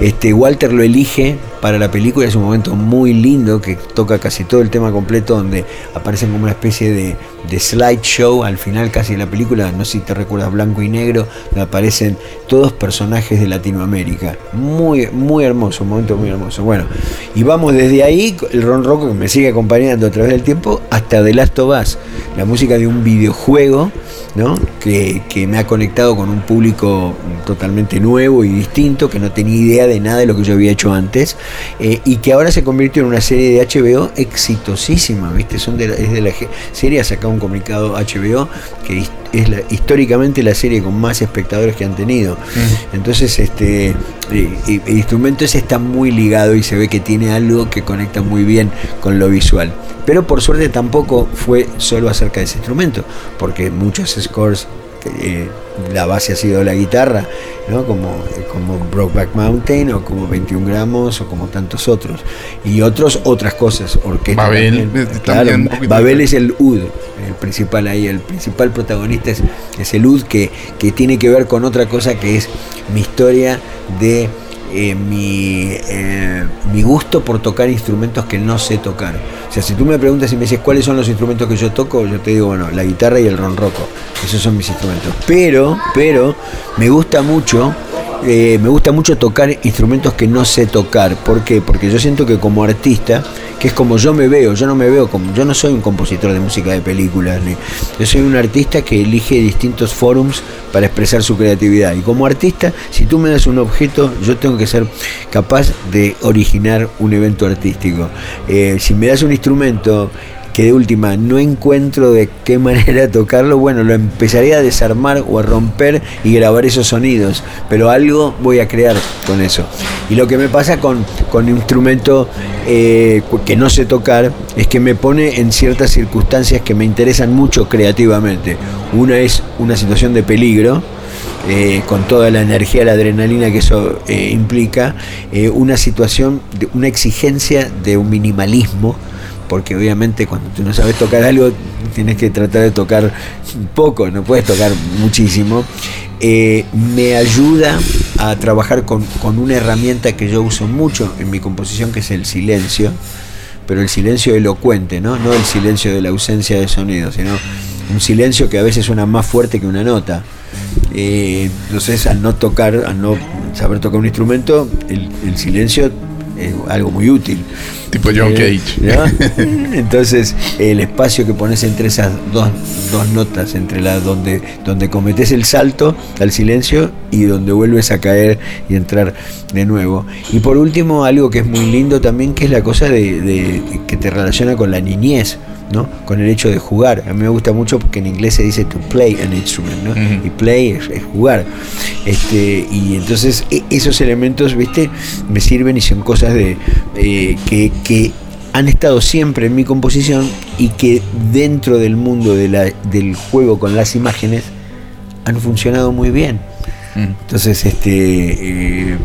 Este, 0.00 0.32
Walter 0.32 0.72
lo 0.72 0.82
elige 0.82 1.38
para 1.60 1.78
la 1.78 1.90
película, 1.90 2.26
es 2.26 2.34
un 2.34 2.44
momento 2.44 2.74
muy 2.74 3.12
lindo 3.12 3.60
que 3.60 3.76
toca 3.76 4.18
casi 4.18 4.44
todo 4.44 4.60
el 4.60 4.70
tema 4.70 4.92
completo, 4.92 5.36
donde 5.36 5.64
aparecen 5.94 6.30
como 6.30 6.44
una 6.44 6.52
especie 6.52 6.90
de, 6.90 7.16
de 7.48 7.60
slideshow 7.60 8.44
al 8.44 8.58
final 8.58 8.90
casi 8.90 9.12
de 9.12 9.18
la 9.18 9.26
película, 9.26 9.70
no 9.72 9.84
sé 9.84 9.92
si 9.92 10.00
te 10.00 10.14
recuerdas, 10.14 10.52
blanco 10.52 10.82
y 10.82 10.88
negro, 10.88 11.26
donde 11.50 11.62
aparecen 11.62 12.16
todos 12.48 12.72
personajes 12.72 13.40
de 13.40 13.46
Latinoamérica. 13.46 14.36
Muy, 14.52 15.08
muy 15.08 15.44
hermoso, 15.44 15.84
un 15.84 15.90
momento 15.90 16.09
muy 16.16 16.28
hermoso. 16.28 16.62
Bueno, 16.62 16.84
y 17.34 17.42
vamos 17.42 17.74
desde 17.74 18.02
ahí, 18.02 18.36
el 18.52 18.62
Ron 18.62 18.84
Rocco 18.84 19.08
que 19.08 19.14
me 19.14 19.28
sigue 19.28 19.48
acompañando 19.48 20.06
a 20.06 20.10
través 20.10 20.32
del 20.32 20.42
tiempo, 20.42 20.80
hasta 20.90 21.24
The 21.24 21.34
Last 21.34 21.58
of 21.58 21.80
Us, 21.80 21.98
la 22.36 22.44
música 22.44 22.78
de 22.78 22.86
un 22.86 23.02
videojuego 23.04 23.90
¿no? 24.34 24.58
Que, 24.80 25.22
me 25.48 25.58
ha 25.58 25.66
conectado 25.66 26.16
con 26.16 26.28
un 26.28 26.40
público 26.40 27.14
totalmente 27.44 28.00
nuevo 28.00 28.44
y 28.44 28.48
distinto, 28.48 29.10
que 29.10 29.18
no 29.18 29.32
tenía 29.32 29.56
idea 29.56 29.86
de 29.86 30.00
nada 30.00 30.18
de 30.18 30.26
lo 30.26 30.36
que 30.36 30.44
yo 30.44 30.54
había 30.54 30.70
hecho 30.70 30.92
antes, 30.92 31.36
eh, 31.78 32.00
y 32.04 32.16
que 32.16 32.32
ahora 32.32 32.52
se 32.52 32.62
convirtió 32.62 33.02
en 33.02 33.08
una 33.08 33.20
serie 33.20 33.58
de 33.58 33.66
HBO 33.66 34.10
exitosísima, 34.16 35.32
¿viste? 35.32 35.58
Son 35.58 35.80
es 35.80 36.12
de 36.12 36.20
la 36.20 36.30
serie, 36.72 37.00
ha 37.00 37.04
sacado 37.04 37.30
un 37.30 37.38
comunicado 37.38 37.94
HBO 37.94 38.48
que 38.86 39.04
es 39.32 39.48
la, 39.48 39.62
históricamente 39.70 40.42
la 40.42 40.54
serie 40.54 40.82
con 40.82 41.00
más 41.00 41.22
espectadores 41.22 41.76
que 41.76 41.84
han 41.84 41.94
tenido. 41.94 42.36
Entonces, 42.92 43.38
este 43.38 43.94
el 44.30 44.82
instrumento 44.86 45.44
ese 45.44 45.58
está 45.58 45.78
muy 45.78 46.10
ligado 46.10 46.54
y 46.54 46.62
se 46.62 46.76
ve 46.76 46.88
que 46.88 47.00
tiene 47.00 47.32
algo 47.32 47.68
que 47.68 47.82
conecta 47.82 48.22
muy 48.22 48.44
bien 48.44 48.70
con 49.00 49.18
lo 49.18 49.28
visual. 49.28 49.72
Pero 50.06 50.26
por 50.26 50.40
suerte 50.40 50.68
tampoco 50.68 51.28
fue 51.32 51.68
solo 51.76 52.08
acerca 52.08 52.40
de 52.40 52.44
ese 52.44 52.58
instrumento, 52.58 53.04
porque 53.38 53.70
muchos 53.70 54.16
scores 54.20 54.66
eh, 55.08 55.48
la 55.92 56.06
base 56.06 56.32
ha 56.32 56.36
sido 56.36 56.62
la 56.62 56.74
guitarra, 56.74 57.26
¿no? 57.68 57.84
como, 57.84 58.22
como 58.52 58.78
Brokeback 58.90 59.34
Mountain 59.34 59.92
o 59.92 60.04
como 60.04 60.28
21 60.28 60.66
gramos 60.66 61.20
o 61.20 61.26
como 61.26 61.46
tantos 61.48 61.88
otros. 61.88 62.20
Y 62.64 62.82
otros, 62.82 63.20
otras 63.24 63.54
cosas, 63.54 63.98
orquesta. 64.04 64.42
Babel, 64.42 64.88
también. 65.24 65.70
Babel 65.88 66.20
es 66.20 66.32
el 66.32 66.54
UD, 66.58 66.80
el 67.26 67.34
principal 67.38 67.86
ahí, 67.86 68.06
el 68.06 68.20
principal 68.20 68.70
protagonista 68.70 69.30
es, 69.30 69.42
es 69.78 69.94
el 69.94 70.06
UD 70.06 70.22
que, 70.22 70.50
que 70.78 70.92
tiene 70.92 71.18
que 71.18 71.28
ver 71.28 71.46
con 71.46 71.64
otra 71.64 71.88
cosa 71.88 72.14
que 72.18 72.36
es 72.36 72.48
mi 72.94 73.00
historia 73.00 73.58
de 74.00 74.28
eh, 74.72 74.94
mi, 74.94 75.68
eh, 75.70 76.44
mi, 76.72 76.82
gusto 76.82 77.24
por 77.24 77.40
tocar 77.40 77.68
instrumentos 77.68 78.24
que 78.26 78.38
no 78.38 78.58
sé 78.58 78.78
tocar. 78.78 79.14
O 79.48 79.52
sea, 79.52 79.62
si 79.62 79.74
tú 79.74 79.84
me 79.84 79.98
preguntas 79.98 80.32
y 80.32 80.36
me 80.36 80.42
dices 80.42 80.60
cuáles 80.60 80.84
son 80.84 80.96
los 80.96 81.08
instrumentos 81.08 81.48
que 81.48 81.56
yo 81.56 81.72
toco, 81.72 82.06
yo 82.06 82.20
te 82.20 82.30
digo, 82.30 82.48
bueno, 82.48 82.70
la 82.70 82.84
guitarra 82.84 83.20
y 83.20 83.26
el 83.26 83.36
ronroco. 83.36 83.88
Esos 84.24 84.40
son 84.40 84.56
mis 84.56 84.68
instrumentos. 84.68 85.12
Pero, 85.26 85.78
pero, 85.94 86.34
me 86.76 86.88
gusta 86.88 87.22
mucho 87.22 87.74
eh, 88.24 88.58
me 88.60 88.68
gusta 88.68 88.92
mucho 88.92 89.16
tocar 89.16 89.50
instrumentos 89.62 90.14
que 90.14 90.26
no 90.26 90.44
sé 90.44 90.66
tocar. 90.66 91.16
¿Por 91.16 91.42
qué? 91.42 91.60
Porque 91.60 91.90
yo 91.90 91.98
siento 91.98 92.26
que 92.26 92.38
como 92.38 92.64
artista, 92.64 93.22
que 93.58 93.68
es 93.68 93.74
como 93.74 93.96
yo 93.96 94.12
me 94.12 94.28
veo, 94.28 94.54
yo 94.54 94.66
no 94.66 94.74
me 94.74 94.88
veo 94.90 95.08
como, 95.08 95.32
yo 95.34 95.44
no 95.44 95.54
soy 95.54 95.72
un 95.72 95.80
compositor 95.80 96.32
de 96.32 96.40
música 96.40 96.70
de 96.72 96.80
películas, 96.80 97.40
yo 97.98 98.06
soy 98.06 98.20
un 98.20 98.36
artista 98.36 98.82
que 98.82 99.00
elige 99.00 99.36
distintos 99.36 99.94
forums 99.94 100.42
para 100.72 100.86
expresar 100.86 101.22
su 101.22 101.36
creatividad. 101.36 101.94
Y 101.94 102.00
como 102.00 102.26
artista, 102.26 102.72
si 102.90 103.06
tú 103.06 103.18
me 103.18 103.30
das 103.30 103.46
un 103.46 103.58
objeto, 103.58 104.12
yo 104.22 104.36
tengo 104.36 104.56
que 104.56 104.66
ser 104.66 104.86
capaz 105.30 105.72
de 105.90 106.16
originar 106.22 106.88
un 106.98 107.12
evento 107.12 107.46
artístico. 107.46 108.08
Eh, 108.48 108.76
si 108.78 108.94
me 108.94 109.06
das 109.08 109.22
un 109.22 109.30
instrumento 109.30 110.10
que 110.60 110.66
de 110.66 110.74
última 110.74 111.16
no 111.16 111.38
encuentro 111.38 112.12
de 112.12 112.28
qué 112.44 112.58
manera 112.68 113.10
tocarlo, 113.10 113.56
bueno, 113.56 113.82
lo 113.82 113.94
empezaría 113.94 114.58
a 114.58 114.60
desarmar 114.60 115.24
o 115.26 115.38
a 115.38 115.42
romper 115.42 116.02
y 116.22 116.34
grabar 116.34 116.66
esos 116.66 116.88
sonidos, 116.88 117.42
pero 117.70 117.88
algo 117.88 118.34
voy 118.42 118.60
a 118.60 118.68
crear 118.68 118.94
con 119.26 119.40
eso. 119.40 119.64
Y 120.10 120.16
lo 120.16 120.26
que 120.26 120.36
me 120.36 120.48
pasa 120.50 120.78
con, 120.78 121.06
con 121.30 121.48
instrumento 121.48 122.28
eh, 122.66 123.22
que 123.46 123.56
no 123.56 123.70
sé 123.70 123.86
tocar 123.86 124.32
es 124.54 124.66
que 124.66 124.80
me 124.80 124.94
pone 124.94 125.40
en 125.40 125.50
ciertas 125.50 125.92
circunstancias 125.92 126.60
que 126.60 126.74
me 126.74 126.84
interesan 126.84 127.32
mucho 127.32 127.66
creativamente. 127.66 128.58
Una 128.92 129.16
es 129.16 129.42
una 129.58 129.78
situación 129.78 130.12
de 130.12 130.22
peligro, 130.22 130.82
eh, 131.48 131.80
con 131.86 132.06
toda 132.06 132.30
la 132.30 132.42
energía, 132.42 132.84
la 132.84 132.92
adrenalina 132.92 133.50
que 133.50 133.58
eso 133.58 133.98
eh, 134.06 134.28
implica, 134.30 134.94
una 135.54 135.78
situación, 135.78 136.42
de, 136.58 136.68
una 136.74 136.86
exigencia 136.86 137.70
de 137.82 137.96
un 137.96 138.10
minimalismo 138.10 138.94
porque 139.50 139.74
obviamente 139.74 140.28
cuando 140.28 140.48
tú 140.50 140.62
no 140.62 140.72
sabes 140.72 140.94
tocar 140.96 141.24
algo, 141.24 141.50
tienes 141.92 142.16
que 142.16 142.30
tratar 142.30 142.62
de 142.62 142.70
tocar 142.70 143.12
poco, 143.74 144.08
no 144.08 144.22
puedes 144.22 144.44
tocar 144.44 144.70
muchísimo. 145.00 145.64
Eh, 146.20 146.64
me 146.72 147.16
ayuda 147.16 147.76
a 148.18 148.36
trabajar 148.36 148.84
con, 148.84 149.04
una 149.24 149.56
herramienta 149.56 150.12
que 150.12 150.30
yo 150.30 150.40
uso 150.40 150.68
mucho 150.68 151.12
en 151.18 151.30
mi 151.30 151.40
composición, 151.40 151.90
que 151.90 151.98
es 151.98 152.12
el 152.12 152.26
silencio, 152.26 152.92
pero 153.66 153.80
el 153.80 153.88
silencio 153.88 154.36
elocuente, 154.36 155.00
¿no? 155.00 155.18
No 155.18 155.32
el 155.32 155.44
silencio 155.44 155.92
de 155.92 156.00
la 156.00 156.10
ausencia 156.10 156.60
de 156.60 156.68
sonido, 156.68 157.10
sino 157.10 157.32
un 157.92 158.00
silencio 158.00 158.48
que 158.48 158.56
a 158.56 158.62
veces 158.62 158.86
suena 158.86 159.04
más 159.04 159.26
fuerte 159.26 159.60
que 159.60 159.66
una 159.66 159.82
nota. 159.82 160.22
Eh, 160.94 161.50
entonces, 161.66 162.06
al 162.06 162.22
no 162.22 162.36
tocar, 162.36 162.84
al 162.86 163.00
no 163.00 163.16
saber 163.52 163.80
tocar 163.80 163.98
un 163.98 164.06
instrumento, 164.06 164.68
el 164.88 165.36
silencio 165.36 165.90
es 166.38 166.54
algo 166.68 166.92
muy 166.92 167.10
útil. 167.10 167.44
Tipo 168.00 168.12
John 168.16 168.32
Cage. 168.32 168.62
Entonces, 169.78 170.34
el 170.58 170.80
espacio 170.80 171.26
que 171.26 171.34
pones 171.34 171.62
entre 171.64 171.88
esas 171.88 172.10
dos, 172.32 172.48
dos 172.90 173.08
notas, 173.10 173.54
entre 173.54 173.80
la 173.80 174.00
donde, 174.00 174.40
donde 174.64 174.88
cometes 174.88 175.32
el 175.32 175.44
salto 175.44 175.94
al 176.18 176.32
silencio 176.32 176.90
y 177.10 177.24
donde 177.24 177.52
vuelves 177.52 177.90
a 177.90 178.00
caer 178.00 178.38
y 178.68 178.76
entrar 178.76 179.14
de 179.52 179.64
nuevo. 179.64 180.06
Y 180.32 180.40
por 180.40 180.56
último, 180.56 181.04
algo 181.04 181.30
que 181.30 181.40
es 181.40 181.46
muy 181.46 181.66
lindo 181.66 182.00
también, 182.00 182.34
que 182.34 182.44
es 182.44 182.50
la 182.50 182.62
cosa 182.62 182.88
de 182.88 183.62
que 183.86 183.96
te 183.96 184.10
relaciona 184.10 184.56
con 184.56 184.70
la 184.70 184.80
niñez. 184.80 185.38
¿no? 185.72 185.88
con 186.04 186.20
el 186.20 186.28
hecho 186.28 186.48
de 186.48 186.58
jugar. 186.58 187.04
A 187.08 187.12
mí 187.12 187.22
me 187.22 187.28
gusta 187.28 187.52
mucho 187.52 187.78
porque 187.78 188.00
en 188.00 188.06
inglés 188.06 188.34
se 188.34 188.42
dice 188.42 188.64
to 188.64 188.78
play 188.88 189.16
an 189.22 189.32
instrument, 189.32 189.82
¿no? 189.84 189.94
y 190.24 190.30
play 190.30 190.70
es, 190.70 190.88
jugar. 191.12 191.44
Este, 192.04 192.66
y 192.70 192.96
entonces 192.96 193.44
e, 193.50 193.62
esos 193.70 194.00
elementos, 194.00 194.54
¿viste? 194.54 194.90
Me 195.28 195.40
sirven 195.40 195.76
y 195.76 195.80
son 195.80 196.00
cosas 196.00 196.34
de 196.34 196.56
eh, 196.96 197.36
que, 197.48 197.72
que 197.84 198.12
han 198.52 198.68
estado 198.68 199.00
siempre 199.00 199.46
en 199.46 199.54
mi 199.54 199.64
composición 199.64 200.28
y 200.58 200.68
que 200.68 201.02
dentro 201.32 201.78
del 201.78 201.96
mundo 201.96 202.34
de 202.34 202.48
la, 202.48 202.64
del 202.90 203.14
juego 203.14 203.58
con 203.58 203.76
las 203.76 203.94
imágenes 203.94 204.44
han 205.24 205.40
funcionado 205.40 205.92
muy 205.92 206.10
bien. 206.10 206.40
Entonces, 206.96 207.64
este, 207.66 208.92
eh, 208.92 208.98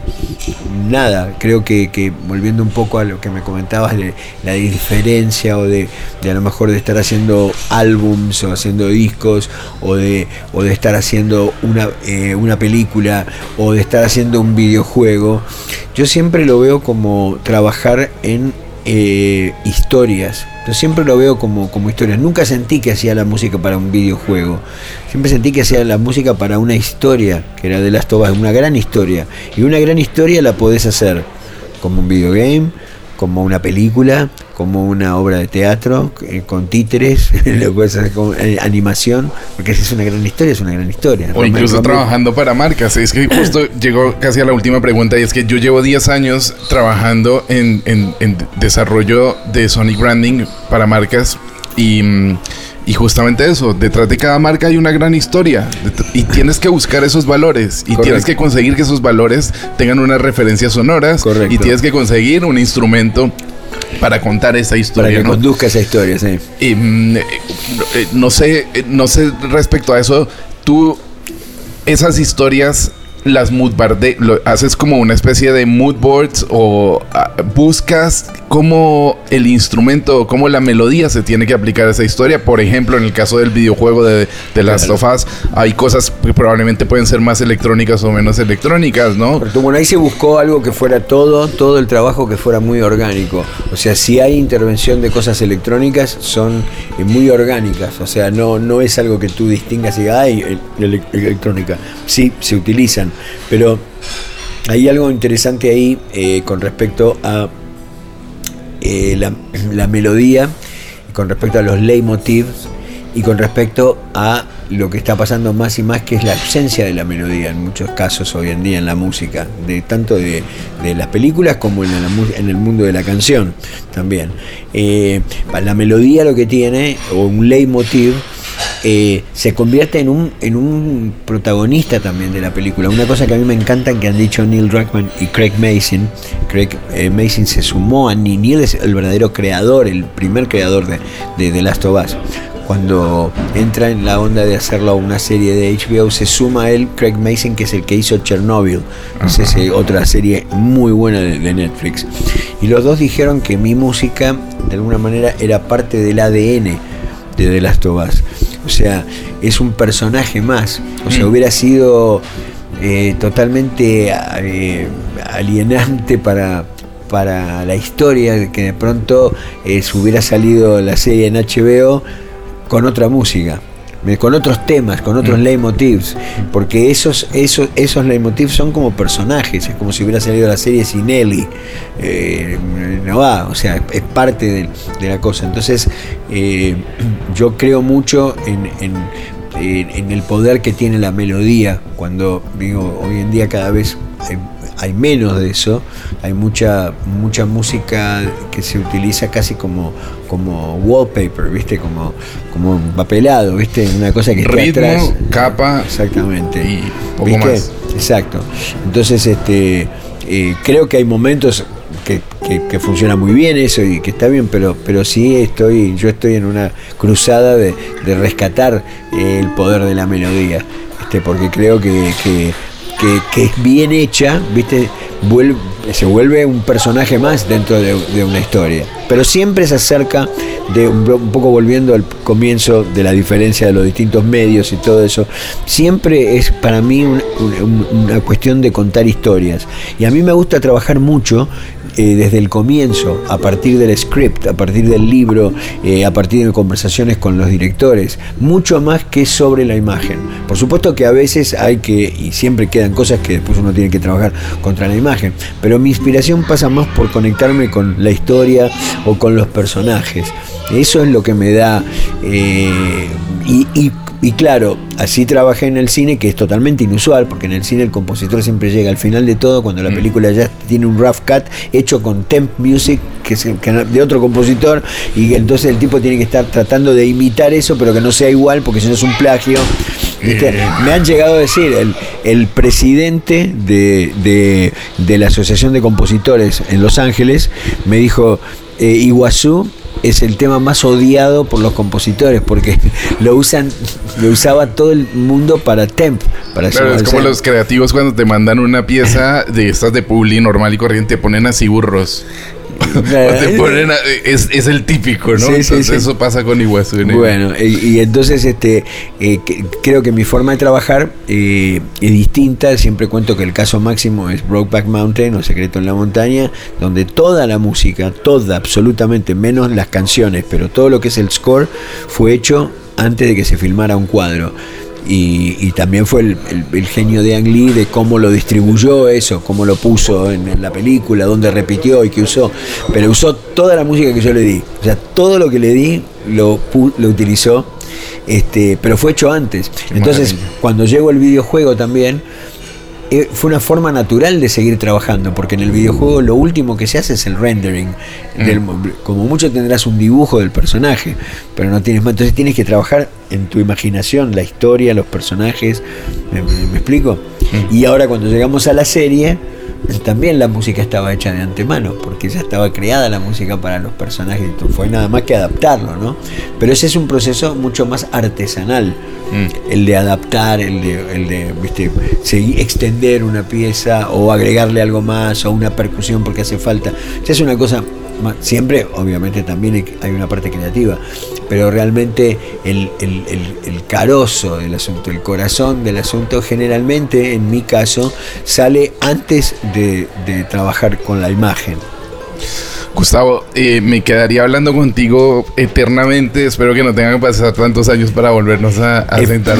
nada, 0.90 1.36
creo 1.38 1.64
que, 1.64 2.12
volviendo 2.28 2.64
un 2.64 2.70
poco 2.70 2.98
a 3.00 3.04
lo 3.04 3.22
que 3.22 3.30
me 3.30 3.42
comentabas 3.42 3.96
de 3.96 4.14
la 4.44 4.54
diferencia 4.54 5.58
o 5.58 5.64
de, 5.64 5.88
a 6.24 6.34
lo 6.34 6.42
mejor 6.42 6.72
de 6.72 6.78
estar 6.78 6.98
haciendo 6.98 7.52
álbums 7.70 8.44
o 8.44 8.52
haciendo 8.52 8.88
discos 8.88 9.50
o 9.82 9.96
de, 9.96 10.28
o 10.54 10.64
de 10.64 10.74
estar 10.74 10.96
haciendo 10.96 11.54
una, 11.62 11.90
eh, 12.06 12.36
una 12.36 12.58
película 12.58 13.26
o 13.58 13.74
de 13.74 13.82
estar 13.82 14.04
haciendo 14.04 14.42
un 14.42 14.56
videojuego, 14.56 15.42
yo 15.94 16.06
siempre 16.06 16.46
lo 16.46 16.60
veo 16.60 16.82
como 16.82 17.38
trabajar 17.44 18.10
en 18.24 18.54
eh, 18.86 19.54
historias. 19.66 20.46
Yo 20.68 20.74
siempre 20.74 21.04
lo 21.04 21.18
veo 21.18 21.38
como, 21.38 21.70
como 21.70 21.90
historias. 21.90 22.20
Nunca 22.20 22.46
sentí 22.46 22.80
que 22.80 22.92
hacía 22.92 23.16
la 23.16 23.26
música 23.26 23.58
para 23.58 23.78
un 23.78 23.92
videojuego. 23.92 24.60
Siempre 25.10 25.30
sentí 25.30 25.52
que 25.52 25.62
hacía 25.62 25.84
la 25.84 25.98
música 25.98 26.36
para 26.36 26.60
una 26.60 26.76
historia, 26.76 27.44
que 27.60 27.68
era 27.68 27.82
de 27.82 27.92
las 27.92 28.08
tobas, 28.08 28.32
una 28.38 28.52
gran 28.52 28.76
historia. 28.76 29.28
Y 29.58 29.64
una 29.64 29.80
gran 29.80 29.98
historia 29.98 30.42
la 30.42 30.54
podés 30.54 30.86
hacer 30.86 31.24
como 31.82 32.02
un 32.02 32.08
videogame, 32.08 32.72
como 33.16 33.44
una 33.44 33.62
película, 33.62 34.30
como 34.56 34.86
una 34.86 35.18
obra 35.18 35.38
de 35.38 35.48
teatro, 35.48 36.12
eh, 36.22 36.44
con 36.46 36.68
títeres, 36.68 37.32
lo 37.46 37.74
puedes 37.74 37.96
hacer 37.96 38.12
con 38.12 38.36
eh, 38.40 38.58
animación, 38.62 39.32
porque 39.56 39.72
es 39.72 39.92
una 39.92 40.04
gran 40.04 40.26
historia, 40.26 40.54
es 40.54 40.62
una 40.62 40.74
gran 40.74 40.90
historia. 40.90 41.32
O 41.34 41.46
incluso 41.46 41.82
trabajando 41.82 42.34
para 42.34 42.54
marcas. 42.54 42.98
Es 42.98 43.12
que 43.12 43.28
justo 43.28 43.68
llegó 43.80 44.16
casi 44.20 44.40
a 44.40 44.46
la 44.46 44.54
última 44.54 44.82
pregunta 44.82 45.18
y 45.20 45.24
es 45.24 45.34
que 45.34 45.46
yo 45.46 45.58
llevo 45.58 45.82
10 45.82 46.10
años 46.10 46.56
trabajando 46.70 47.46
en, 47.50 47.82
en 47.86 48.38
desarrollo 48.58 49.38
de 49.52 49.70
Sonic 49.70 50.00
Branding 50.00 50.46
para 50.70 50.88
marcas 50.88 51.38
y 51.76 52.36
y 52.88 52.94
justamente 52.94 53.50
eso, 53.50 53.74
detrás 53.74 54.08
de 54.08 54.18
cada 54.18 54.38
marca 54.38 54.68
hay 54.68 54.78
una 54.78 54.92
gran 54.92 55.16
historia 55.16 55.68
y 56.14 56.24
tienes 56.24 56.60
que 56.60 56.70
buscar 56.70 57.04
esos 57.04 57.26
valores 57.26 57.84
y 57.88 57.96
tienes 57.98 58.24
que 58.24 58.36
conseguir 58.36 58.76
que 58.76 58.84
esos 58.84 59.02
valores 59.02 59.52
tengan 59.78 59.98
unas 59.98 60.22
referencias 60.22 60.74
sonoras 60.74 61.24
y 61.50 61.58
tienes 61.58 61.82
que 61.82 61.92
conseguir 61.92 62.46
un 62.46 62.60
instrumento 62.60 63.32
para 64.00 64.22
contar 64.22 64.56
esa 64.56 64.78
historia. 64.78 65.10
Para 65.10 65.24
que 65.24 65.30
conduzca 65.30 65.66
esa 65.66 65.80
historia, 65.80 66.20
sí. 66.20 66.38
Y, 66.60 66.76
mm, 66.76 67.18
eh, 67.18 67.24
no 68.14 68.30
sé, 68.30 68.68
eh, 68.74 68.84
no 68.88 69.08
sé 69.08 69.32
respecto 69.50 69.94
a 69.94 70.00
eso, 70.00 70.28
tú 70.64 70.98
esas 71.86 72.20
historias 72.20 72.92
las 73.26 73.52
mood 73.52 73.74
lo, 74.20 74.40
haces 74.46 74.76
como 74.76 74.98
una 74.98 75.16
especie 75.16 75.52
de 75.52 75.66
mood 75.66 75.96
boards 75.96 76.46
o 76.50 77.02
ah, 77.12 77.32
buscas 77.56 78.32
cómo 78.48 79.18
el 79.32 79.48
instrumento, 79.48 80.28
cómo 80.28 80.48
la 80.48 80.62
melodía 80.62 81.10
se 81.10 81.24
tiene 81.24 81.48
que 81.48 81.56
aplicar 81.56 81.88
a 81.88 81.92
esa 81.92 82.04
historia. 82.04 82.46
Por 82.46 82.62
ejemplo, 82.62 82.98
en 82.98 83.04
el 83.04 83.14
caso 83.14 83.40
del 83.40 83.50
videojuego 83.50 84.04
de, 84.04 84.28
de 84.54 84.64
Last 84.64 84.92
of 84.92 85.04
Us, 85.04 85.26
hay 85.54 85.74
cosas 85.74 86.12
que 86.12 86.36
probablemente 86.36 86.86
pueden 86.86 87.08
ser 87.08 87.20
más 87.20 87.42
electrónicas 87.42 88.04
o 88.04 88.12
menos 88.12 88.38
electrónicas, 88.38 89.18
¿no? 89.18 89.40
Pero 89.40 89.60
bueno, 89.60 89.80
ahí 89.80 89.86
se 89.86 89.96
buscó 89.98 90.38
algo 90.38 90.62
que 90.62 90.72
fuera 90.72 91.00
todo, 91.00 91.48
todo 91.48 91.80
el 91.80 91.88
trabajo 91.88 92.30
que 92.30 92.38
fuera 92.38 92.60
muy 92.60 92.82
orgánico. 92.82 93.44
O 93.72 93.76
sea, 93.76 93.96
si 93.96 94.20
hay 94.20 94.36
intervención 94.38 95.02
de 95.02 95.10
cosas 95.10 95.42
electrónicas, 95.42 96.16
son 96.20 96.64
eh, 97.00 97.04
muy 97.04 97.32
orgánicas. 97.32 98.00
O 98.00 98.06
sea, 98.06 98.30
no, 98.30 98.60
no 98.60 98.82
es 98.82 99.00
algo 99.00 99.18
que 99.18 99.30
tú 99.30 99.48
distingas 99.48 99.98
y 99.98 100.02
digas, 100.02 100.18
ay, 100.20 100.60
electrónica. 100.80 101.78
Sí, 102.06 102.32
se 102.40 102.56
utilizan 102.56 103.15
pero 103.50 103.80
hay 104.68 104.90
algo 104.90 105.12
interesante 105.12 105.70
ahí 105.70 105.98
eh, 106.14 106.42
con 106.44 106.60
respecto 106.62 107.18
a 107.24 107.50
eh, 108.82 109.16
la, 109.16 109.88
melodía, 109.88 110.50
con 111.14 111.30
respecto 111.30 111.60
a 111.60 111.62
los 111.62 111.80
leitmotivs 111.80 112.68
y 113.14 113.22
con 113.22 113.38
respecto 113.38 113.98
a 114.14 114.46
lo 114.70 114.90
que 114.90 114.98
está 114.98 115.16
pasando 115.16 115.54
más 115.54 115.80
y 115.80 115.84
más, 115.84 116.02
que 116.02 116.16
es 116.16 116.24
la 116.24 116.34
ausencia 116.34 116.86
de 116.86 116.94
la 116.94 117.04
melodía 117.04 117.52
en 117.52 117.64
muchos 117.64 117.92
casos 117.92 118.34
hoy 118.36 118.50
en 118.50 118.64
día 118.64 118.78
en 118.78 118.86
la 118.86 118.96
música, 118.96 119.48
tanto 119.88 120.16
de, 120.16 120.44
las 120.96 121.08
películas 121.08 121.58
como 121.58 121.84
en, 121.84 121.92
en, 122.38 122.50
el 122.50 122.56
mundo 122.56 122.84
de 122.84 122.94
la 122.94 123.04
canción 123.04 123.54
también. 123.94 124.32
Eh, 124.74 125.22
la 125.64 125.74
melodía 125.74 126.24
lo 126.24 126.36
que 126.36 126.46
tiene, 126.46 126.98
o 127.14 127.26
un 127.26 127.48
leitmotiv, 127.48 128.14
eh, 128.88 129.24
se 129.34 129.56
convierte 129.56 130.00
en 130.00 130.10
un, 130.10 130.32
en 130.42 130.56
un 130.56 131.12
protagonista 131.26 132.00
también 132.00 132.32
de 132.32 132.40
la 132.40 132.54
película. 132.54 132.88
Una 132.88 133.08
cosa 133.08 133.26
que 133.26 133.34
a 133.34 133.38
mí 133.38 133.44
me 133.44 133.56
encanta 133.56 134.00
que 134.00 134.08
han 134.08 134.16
dicho 134.16 134.46
Neil 134.46 134.70
Druckmann 134.70 135.10
y 135.20 135.26
Craig 135.26 135.54
Mason. 135.58 136.08
Craig 136.50 136.70
eh, 136.94 137.10
Mason 137.10 137.48
se 137.48 137.64
sumó 137.64 138.10
a 138.10 138.14
Neil 138.14 138.60
es 138.60 138.76
el 138.76 138.94
verdadero 138.94 139.34
creador, 139.34 139.88
el 139.88 140.04
primer 140.04 140.48
creador 140.48 140.86
de, 140.86 141.00
de 141.36 141.52
The 141.52 141.64
Last 141.64 141.84
of 141.86 142.06
Us. 142.06 142.16
cuando 142.68 143.32
entra 143.56 143.90
en 143.90 144.06
la 144.06 144.20
onda 144.20 144.46
de 144.46 144.56
hacerlo 144.56 144.96
una 144.96 145.18
serie 145.18 145.56
de 145.56 145.76
HBO, 145.76 146.12
se 146.12 146.28
suma 146.28 146.66
a 146.66 146.70
él 146.70 146.88
Craig 146.96 147.16
Mason, 147.18 147.56
que 147.56 147.64
es 147.64 147.74
el 147.74 147.86
que 147.86 147.96
hizo 147.96 148.20
Chernobyl, 148.20 148.82
es 149.26 149.40
esa 149.40 149.62
otra 149.74 150.06
serie 150.06 150.46
muy 150.52 150.92
buena 150.92 151.22
de, 151.22 151.40
de 151.40 151.54
Netflix. 151.56 152.06
Y 152.62 152.68
los 152.68 152.84
dos 152.84 153.00
dijeron 153.00 153.42
que 153.42 153.58
mi 153.58 153.74
música, 153.74 154.36
de 154.70 154.76
alguna 154.76 155.00
manera, 155.00 155.34
era 155.40 155.68
parte 155.68 155.98
del 155.98 156.20
ADN 156.20 156.78
de 157.38 157.48
The 157.48 157.62
Last 157.62 157.86
of 157.86 158.08
Us. 158.08 158.24
O 158.66 158.70
sea, 158.70 159.06
es 159.42 159.60
un 159.60 159.72
personaje 159.74 160.42
más. 160.42 160.82
O 161.06 161.12
sea, 161.12 161.26
Mm. 161.26 161.30
hubiera 161.30 161.52
sido 161.52 162.22
eh, 162.82 163.16
totalmente 163.20 164.10
eh, 164.40 164.88
alienante 165.24 166.18
para, 166.18 166.66
para 167.10 167.64
la 167.66 167.76
historia 167.76 168.52
que 168.52 168.64
de 168.64 168.74
pronto 168.74 169.34
eh, 169.64 169.82
se 169.82 169.98
hubiera 169.98 170.22
salido 170.22 170.82
la 170.82 170.98
serie 170.98 171.28
en 171.28 171.36
HBO 171.36 172.04
con 172.68 172.86
otra 172.86 173.08
música. 173.10 173.62
Eh, 174.08 174.18
Con 174.18 174.34
otros 174.36 174.66
temas, 174.66 175.02
con 175.02 175.18
otros 175.18 175.40
Mm. 175.40 175.44
leitmotivs, 175.44 176.16
porque 176.52 176.92
esos, 176.92 177.28
esos, 177.34 177.70
esos 177.76 178.06
leitmotivs 178.06 178.54
son 178.54 178.72
como 178.72 178.92
personajes, 178.92 179.68
es 179.68 179.76
como 179.76 179.92
si 179.92 180.04
hubiera 180.04 180.20
salido 180.20 180.48
la 180.48 180.58
serie 180.58 180.86
sin 180.86 181.10
Ellie. 181.10 181.48
Eh, 182.00 182.58
no 183.06 183.18
va, 183.20 183.48
o 183.48 183.56
sea, 183.56 183.82
es 183.92 184.02
parte 184.02 184.46
de, 184.46 184.70
de 185.00 185.10
la 185.10 185.20
cosa. 185.20 185.46
Entonces, 185.46 185.90
eh, 186.32 186.76
yo 187.36 187.58
creo 187.58 187.82
mucho 187.82 188.36
en, 188.46 188.66
en- 188.82 188.96
en- 189.60 189.90
en 189.90 190.12
el 190.12 190.22
poder 190.22 190.62
que 190.62 190.74
tiene 190.74 191.00
la 191.00 191.12
melodía, 191.12 191.80
cuando 191.96 192.44
digo, 192.60 193.00
hoy 193.02 193.20
en 193.22 193.32
día 193.32 193.48
cada 193.48 193.72
vez 193.72 193.98
hay, 194.78 194.94
menos 194.94 195.40
de 195.40 195.50
eso, 195.50 195.82
hay 196.22 196.34
mucha, 196.34 196.94
mucha 197.06 197.46
música 197.46 198.22
que 198.52 198.62
se 198.62 198.80
utiliza 198.80 199.30
casi 199.30 199.56
como, 199.56 199.94
como 200.28 200.76
wallpaper, 200.76 201.50
¿viste? 201.50 201.78
Como, 201.78 202.14
como 202.54 202.80
papelado, 202.96 203.56
¿viste? 203.56 203.88
Una 203.96 204.12
cosa 204.12 204.34
que 204.34 204.42
está 204.42 204.62
atrás. 204.62 205.14
capa 205.30 205.84
Exactamente. 205.86 206.64
y 206.64 206.84
poco 207.18 207.26
¿Viste? 207.26 207.46
más. 207.46 207.72
Exacto. 207.94 208.40
Entonces, 208.86 209.26
este, 209.26 209.88
eh, 210.28 210.56
creo 210.64 210.90
que 210.90 210.98
hay 210.98 211.06
momentos 211.06 211.66
que, 212.06 212.22
que, 212.48 212.68
que 212.68 212.80
funciona 212.80 213.16
muy 213.16 213.34
bien 213.34 213.58
eso 213.58 213.82
y 213.82 214.00
que 214.02 214.12
está 214.12 214.28
bien, 214.28 214.48
pero, 214.48 214.76
pero 214.86 215.04
sí 215.06 215.36
estoy, 215.38 215.96
yo 215.96 216.10
estoy 216.10 216.36
en 216.36 216.46
una 216.46 216.72
cruzada 216.98 217.56
de, 217.56 217.74
de 218.06 218.16
rescatar 218.16 218.84
el 219.18 219.50
poder 219.52 219.84
de 219.84 219.96
la 219.96 220.06
melodía, 220.06 220.64
este, 221.02 221.22
porque 221.22 221.50
creo 221.50 221.80
que, 221.80 222.12
que, 222.24 222.54
que- 223.00 223.44
es 223.46 223.64
bien 223.64 223.92
hecha, 223.92 224.42
viste, 224.54 224.90
se 225.92 226.06
vuelve 226.06 226.46
un 226.46 226.62
personaje 226.62 227.18
más 227.20 227.48
dentro 227.48 227.80
de, 227.82 228.24
una 228.24 228.40
historia. 228.40 228.86
Pero 229.08 229.24
siempre 229.24 229.68
se 229.68 229.76
acerca 229.76 230.28
de 230.74 230.88
un, 230.88 231.30
poco 231.32 231.50
volviendo 231.52 231.94
al 231.94 232.04
comienzo 232.24 232.84
de 232.84 233.04
la 233.04 233.12
diferencia 233.12 233.68
de 233.68 233.74
los 233.74 233.84
distintos 233.86 234.24
medios 234.24 234.74
y 234.74 234.78
todo 234.78 235.04
eso, 235.04 235.28
siempre 235.66 236.38
es 236.38 236.52
para 236.52 236.82
mí 236.82 237.04
un- 237.04 237.22
un- 237.40 237.88
una 238.06 238.20
cuestión 238.22 238.62
de 238.62 238.72
contar 238.72 239.08
historias. 239.08 239.68
Y 240.00 240.06
a 240.06 240.12
mí 240.12 240.24
me 240.24 240.32
gusta 240.34 240.60
trabajar 240.60 241.00
mucho 241.00 241.48
eh, 241.98 242.16
desde 242.16 242.38
el 242.38 242.50
comienzo, 242.50 243.22
a 243.30 243.38
partir 243.38 243.78
del 243.78 243.96
script, 243.98 244.48
a 244.48 244.54
partir 244.54 244.90
del 244.90 245.10
libro, 245.10 245.54
eh, 245.84 246.06
a 246.06 246.12
partir 246.12 246.46
de 246.46 246.52
conversaciones 246.54 247.18
con 247.18 247.38
los 247.38 247.50
directores, 247.50 248.20
mucho 248.40 248.82
más 248.82 249.04
que 249.06 249.26
sobre 249.26 249.66
la 249.66 249.76
imagen. 249.76 250.20
Por 250.48 250.58
supuesto 250.58 250.96
que 250.96 251.06
a 251.06 251.12
veces 251.12 251.54
hay 251.54 251.78
que, 251.78 252.14
y 252.20 252.32
siempre 252.32 252.68
quedan 252.68 252.94
cosas 252.94 253.20
que 253.20 253.34
después 253.34 253.58
uno 253.58 253.72
tiene 253.74 253.90
que 253.90 254.00
trabajar 254.00 254.34
contra 254.62 254.88
la 254.88 254.96
imagen, 254.96 255.34
pero 255.62 255.80
mi 255.80 255.90
inspiración 255.90 256.44
pasa 256.44 256.70
más 256.70 256.88
por 256.88 257.12
conectarme 257.12 257.70
con 257.70 257.96
la 258.04 258.12
historia 258.12 258.70
o 259.06 259.18
con 259.18 259.36
los 259.36 259.48
personajes. 259.48 260.26
Eso 260.72 261.04
es 261.04 261.10
lo 261.10 261.22
que 261.24 261.34
me 261.34 261.52
da... 261.52 261.84
eh, 262.24 263.08
y, 263.46 263.68
y- 263.76 263.92
y 264.22 264.32
claro, 264.32 264.78
así 264.98 265.26
trabajé 265.26 265.68
en 265.68 265.78
el 265.78 265.90
cine, 265.90 266.18
que 266.18 266.30
es 266.30 266.36
totalmente 266.36 266.84
inusual, 266.84 267.28
porque 267.28 267.46
en 267.46 267.52
el 267.52 267.64
cine 267.64 267.84
el 267.84 267.92
compositor 267.92 268.42
siempre 268.42 268.72
llega 268.72 268.90
al 268.90 268.98
final 268.98 269.26
de 269.26 269.36
todo, 269.36 269.62
cuando 269.62 269.84
la 269.84 269.90
Mm. 269.92 269.96
película 269.96 270.32
ya 270.32 270.50
tiene 270.68 270.86
un 270.86 270.98
rough 270.98 271.18
cut 271.28 271.44
hecho 271.74 272.02
con 272.02 272.24
temp 272.24 272.58
music, 272.58 273.00
que 273.24 273.34
es 273.36 273.44
de 273.46 274.02
otro 274.02 274.20
compositor, 274.20 274.82
y 275.16 275.34
entonces 275.36 275.72
el 275.72 275.78
tipo 275.78 276.00
tiene 276.02 276.18
que 276.18 276.24
estar 276.24 276.46
tratando 276.46 276.94
de 276.94 277.06
imitar 277.06 277.54
eso, 277.54 277.78
pero 277.78 277.94
que 277.94 278.02
no 278.02 278.12
sea 278.12 278.30
igual, 278.30 278.62
porque 278.62 278.80
si 278.82 278.88
no 278.88 278.94
es 278.94 279.04
un 279.04 279.16
plagio. 279.18 279.60
¿Viste? 280.24 280.50
Eh. 280.50 280.54
Me 280.84 280.94
han 280.94 281.06
llegado 281.06 281.36
a 281.36 281.40
decir, 281.40 281.74
el, 281.74 281.94
el 282.24 282.48
presidente 282.48 283.54
de, 283.54 284.12
de- 284.24 284.74
de 284.98 285.18
la 285.18 285.28
Asociación 285.28 285.74
de 285.74 285.82
Compositores 285.82 286.64
en 286.70 286.82
Los 286.82 286.98
Ángeles 286.98 287.50
me 287.86 287.98
dijo, 287.98 288.40
eh, 288.80 288.88
Iguazú 288.88 289.70
es 290.10 290.22
el 290.22 290.38
tema 290.38 290.60
más 290.60 290.84
odiado 290.86 291.46
por 291.46 291.60
los 291.60 291.74
compositores 291.74 292.42
porque 292.42 292.80
lo 293.20 293.36
usan 293.36 293.70
lo 294.22 294.30
usaba 294.30 294.68
todo 294.68 294.92
el 294.92 295.08
mundo 295.14 295.58
para 295.58 295.88
temp 295.88 296.22
para 296.54 296.70
Claro, 296.70 296.96
es 296.96 297.04
como 297.04 297.22
los 297.22 297.42
creativos 297.42 297.92
cuando 297.92 298.14
te 298.14 298.26
mandan 298.26 298.60
una 298.60 298.86
pieza 298.86 299.44
de 299.44 299.70
estas 299.70 299.92
de 299.94 300.04
publi 300.04 300.40
normal 300.40 300.74
y 300.74 300.78
corriente, 300.78 301.16
te 301.16 301.22
ponen 301.22 301.46
así 301.48 301.68
burros. 301.68 302.26
o 302.96 303.02
te 303.40 303.58
ponen 303.58 303.92
a- 303.92 303.96
es, 304.24 304.50
es 304.52 304.68
el 304.68 304.84
típico, 304.86 305.32
¿no? 305.34 305.38
Sí, 305.40 305.46
sí, 305.46 305.54
Entonces 305.74 305.88
sí. 305.88 305.96
eso 305.96 306.18
pasa 306.18 306.44
con 306.44 306.60
Iguazú. 306.62 307.06
¿no? 307.06 307.18
Bueno, 307.18 307.54
y, 307.60 307.64
y 307.90 308.00
entonces 308.00 308.46
este 308.46 308.84
eh, 309.20 309.40
que- 309.46 309.66
creo 309.84 310.02
que 310.04 310.12
mi 310.12 310.24
forma 310.24 310.52
de 310.54 310.58
trabajar 310.58 311.12
eh, 311.28 311.82
es 312.02 312.12
distinta. 312.12 312.78
Siempre 312.78 313.08
cuento 313.08 313.36
que 313.38 313.44
el 313.44 313.54
caso 313.54 313.80
máximo 313.80 314.30
es 314.30 314.48
Brokeback 314.48 314.86
Mountain 314.86 315.36
o 315.36 315.44
Secreto 315.44 315.80
en 315.80 315.86
la 315.86 315.94
Montaña, 315.94 316.52
donde 316.80 317.06
toda 317.06 317.48
la 317.48 317.58
música, 317.58 318.12
toda, 318.12 318.56
absolutamente, 318.58 319.36
menos 319.36 319.72
las 319.72 319.88
canciones, 319.88 320.46
pero 320.50 320.70
todo 320.70 320.90
lo 320.90 321.00
que 321.00 321.10
es 321.10 321.18
el 321.18 321.30
score 321.32 321.68
fue 322.08 322.34
hecho 322.34 322.72
antes 322.98 323.28
de 323.28 323.36
que 323.36 323.44
se 323.46 323.58
filmara 323.58 323.98
un 323.98 324.06
cuadro. 324.08 324.54
Y, 325.08 325.58
y 325.60 325.72
también 325.72 326.06
fue 326.08 326.22
el, 326.22 326.38
el- 326.50 326.66
el 326.80 326.86
genio 326.88 327.22
de 327.22 327.36
Ang 327.36 327.48
Lee 327.48 327.70
de 327.70 327.86
cómo 327.86 328.18
lo 328.18 328.32
distribuyó 328.32 329.08
eso, 329.08 329.42
cómo 329.44 329.64
lo 329.66 329.76
puso 329.76 330.32
en, 330.32 330.48
en 330.48 330.62
la 330.62 330.72
película, 330.72 331.26
dónde 331.26 331.52
repitió 331.52 332.04
y 332.04 332.10
qué 332.10 332.22
usó. 332.24 332.52
Pero 332.92 333.12
usó 333.12 333.36
toda 333.36 333.76
la 333.76 333.84
música 333.84 334.14
que 334.14 334.22
yo 334.22 334.34
le 334.34 334.42
di. 334.42 334.62
O 334.82 334.84
sea, 334.84 334.96
todo 334.96 335.38
lo 335.38 335.50
que 335.50 335.60
le 335.60 335.74
di 335.74 336.02
lo, 336.28 336.60
lo 336.98 337.08
utilizó, 337.08 337.66
este, 338.28 338.78
pero 338.82 338.98
fue 338.98 339.12
hecho 339.12 339.32
antes. 339.32 339.70
Entonces, 339.94 340.36
cuando 340.60 340.86
llegó 340.86 341.12
el 341.12 341.20
videojuego 341.20 341.76
también, 341.76 342.24
fue 343.32 343.50
una 343.50 343.60
forma 343.60 343.92
natural 343.92 344.40
de 344.40 344.50
seguir 344.50 344.78
trabajando, 344.80 345.34
porque 345.34 345.56
en 345.56 345.62
el 345.62 345.72
videojuego 345.72 346.22
lo 346.22 346.36
último 346.36 346.76
que 346.78 346.88
se 346.88 346.98
hace 346.98 347.14
es 347.14 347.26
el 347.26 347.36
rendering. 347.38 347.90
del 348.38 348.60
mo- 348.60 348.82
como 349.04 349.24
mucho 349.26 349.50
tendrás 349.52 349.88
un 349.88 349.98
dibujo 349.98 350.40
del 350.40 350.52
personaje, 350.52 351.16
pero 351.56 351.70
no 351.70 351.82
tienes 351.82 352.04
más. 352.04 352.12
Entonces 352.12 352.36
tienes 352.36 352.54
que 352.54 352.66
trabajar 352.66 353.10
en 353.30 353.46
tu 353.48 353.60
imaginación, 353.60 354.36
la 354.36 354.42
historia, 354.44 354.94
los 354.94 355.06
personajes. 355.06 355.82
¿Me, 356.34 356.40
explico? 356.78 357.18
Y 357.72 357.86
ahora 357.86 358.08
cuando 358.08 358.28
llegamos 358.28 358.68
a 358.68 358.74
la 358.74 358.84
serie, 358.86 359.38
también 360.04 360.40
la 360.40 360.48
música 360.48 360.82
estaba 360.82 361.14
hecha 361.14 361.32
de 361.32 361.42
antemano, 361.42 361.94
porque 362.04 362.30
ya 362.30 362.40
estaba 362.40 362.72
creada 362.72 363.10
la 363.10 363.20
música 363.20 363.58
para 363.58 363.80
los 363.80 363.92
personajes, 363.94 364.50
fue 364.76 364.88
nada 364.90 365.08
más 365.08 365.24
que 365.24 365.36
adaptarlo, 365.36 365.96
¿no? 365.96 366.16
Pero 366.60 366.74
ese 366.74 366.88
es 366.88 366.96
un 366.96 367.08
proceso 367.08 367.56
mucho 367.56 367.86
más 367.86 368.08
artesanal, 368.12 368.96
Mm. 369.32 369.72
el 369.72 369.86
de 369.88 369.96
adaptar, 369.98 370.62
el 370.62 370.82
de, 370.84 371.16
el 371.16 371.28
de 371.28 371.52
¿viste? 371.60 371.90
Segui- 372.24 372.60
extender 372.60 373.24
una 373.24 373.42
pieza 373.42 374.12
o 374.12 374.32
agregarle 374.32 374.82
algo 374.84 375.02
más 375.02 375.46
o 375.46 375.52
una 375.52 375.72
percusión 375.76 376.24
porque 376.24 376.42
hace 376.42 376.60
falta. 376.60 376.92
Ya 377.26 377.32
es 377.34 377.40
una 377.40 377.58
cosa, 377.58 377.84
siempre 378.40 378.86
obviamente 378.96 379.44
también 379.44 379.86
hay- 380.02 380.12
una 380.12 380.28
parte 380.28 380.50
creativa, 380.50 380.98
pero 381.50 381.70
realmente 381.72 382.38
el, 382.64 382.90
el, 383.02 383.24
el- 383.28 383.58
el 383.66 383.86
carozo 383.86 384.58
del 384.58 384.74
asunto, 384.76 385.12
el 385.12 385.22
corazón 385.22 385.84
del 385.84 385.98
asunto 385.98 386.42
generalmente, 386.42 387.34
en 387.34 387.50
mi 387.52 387.62
caso, 387.62 388.14
sale 388.44 388.94
antes 389.02 389.56
de, 389.74 390.08
de 390.26 390.44
trabajar 390.46 391.00
con 391.00 391.22
la 391.22 391.30
imagen. 391.30 391.78
Gustavo, 392.94 393.44
eh, 393.56 393.82
me 393.82 394.02
quedaría 394.02 394.44
hablando 394.44 394.74
contigo 394.74 395.46
eternamente. 395.58 396.46
Espero 396.46 396.74
que 396.74 396.82
no 396.82 396.96
tengan 396.96 397.16
que 397.16 397.22
pasar 397.28 397.52
tantos 397.52 397.90
años 397.90 398.12
para 398.12 398.32
volvernos 398.32 398.78
a, 398.80 399.00
a 399.00 399.18
sentar. 399.26 399.58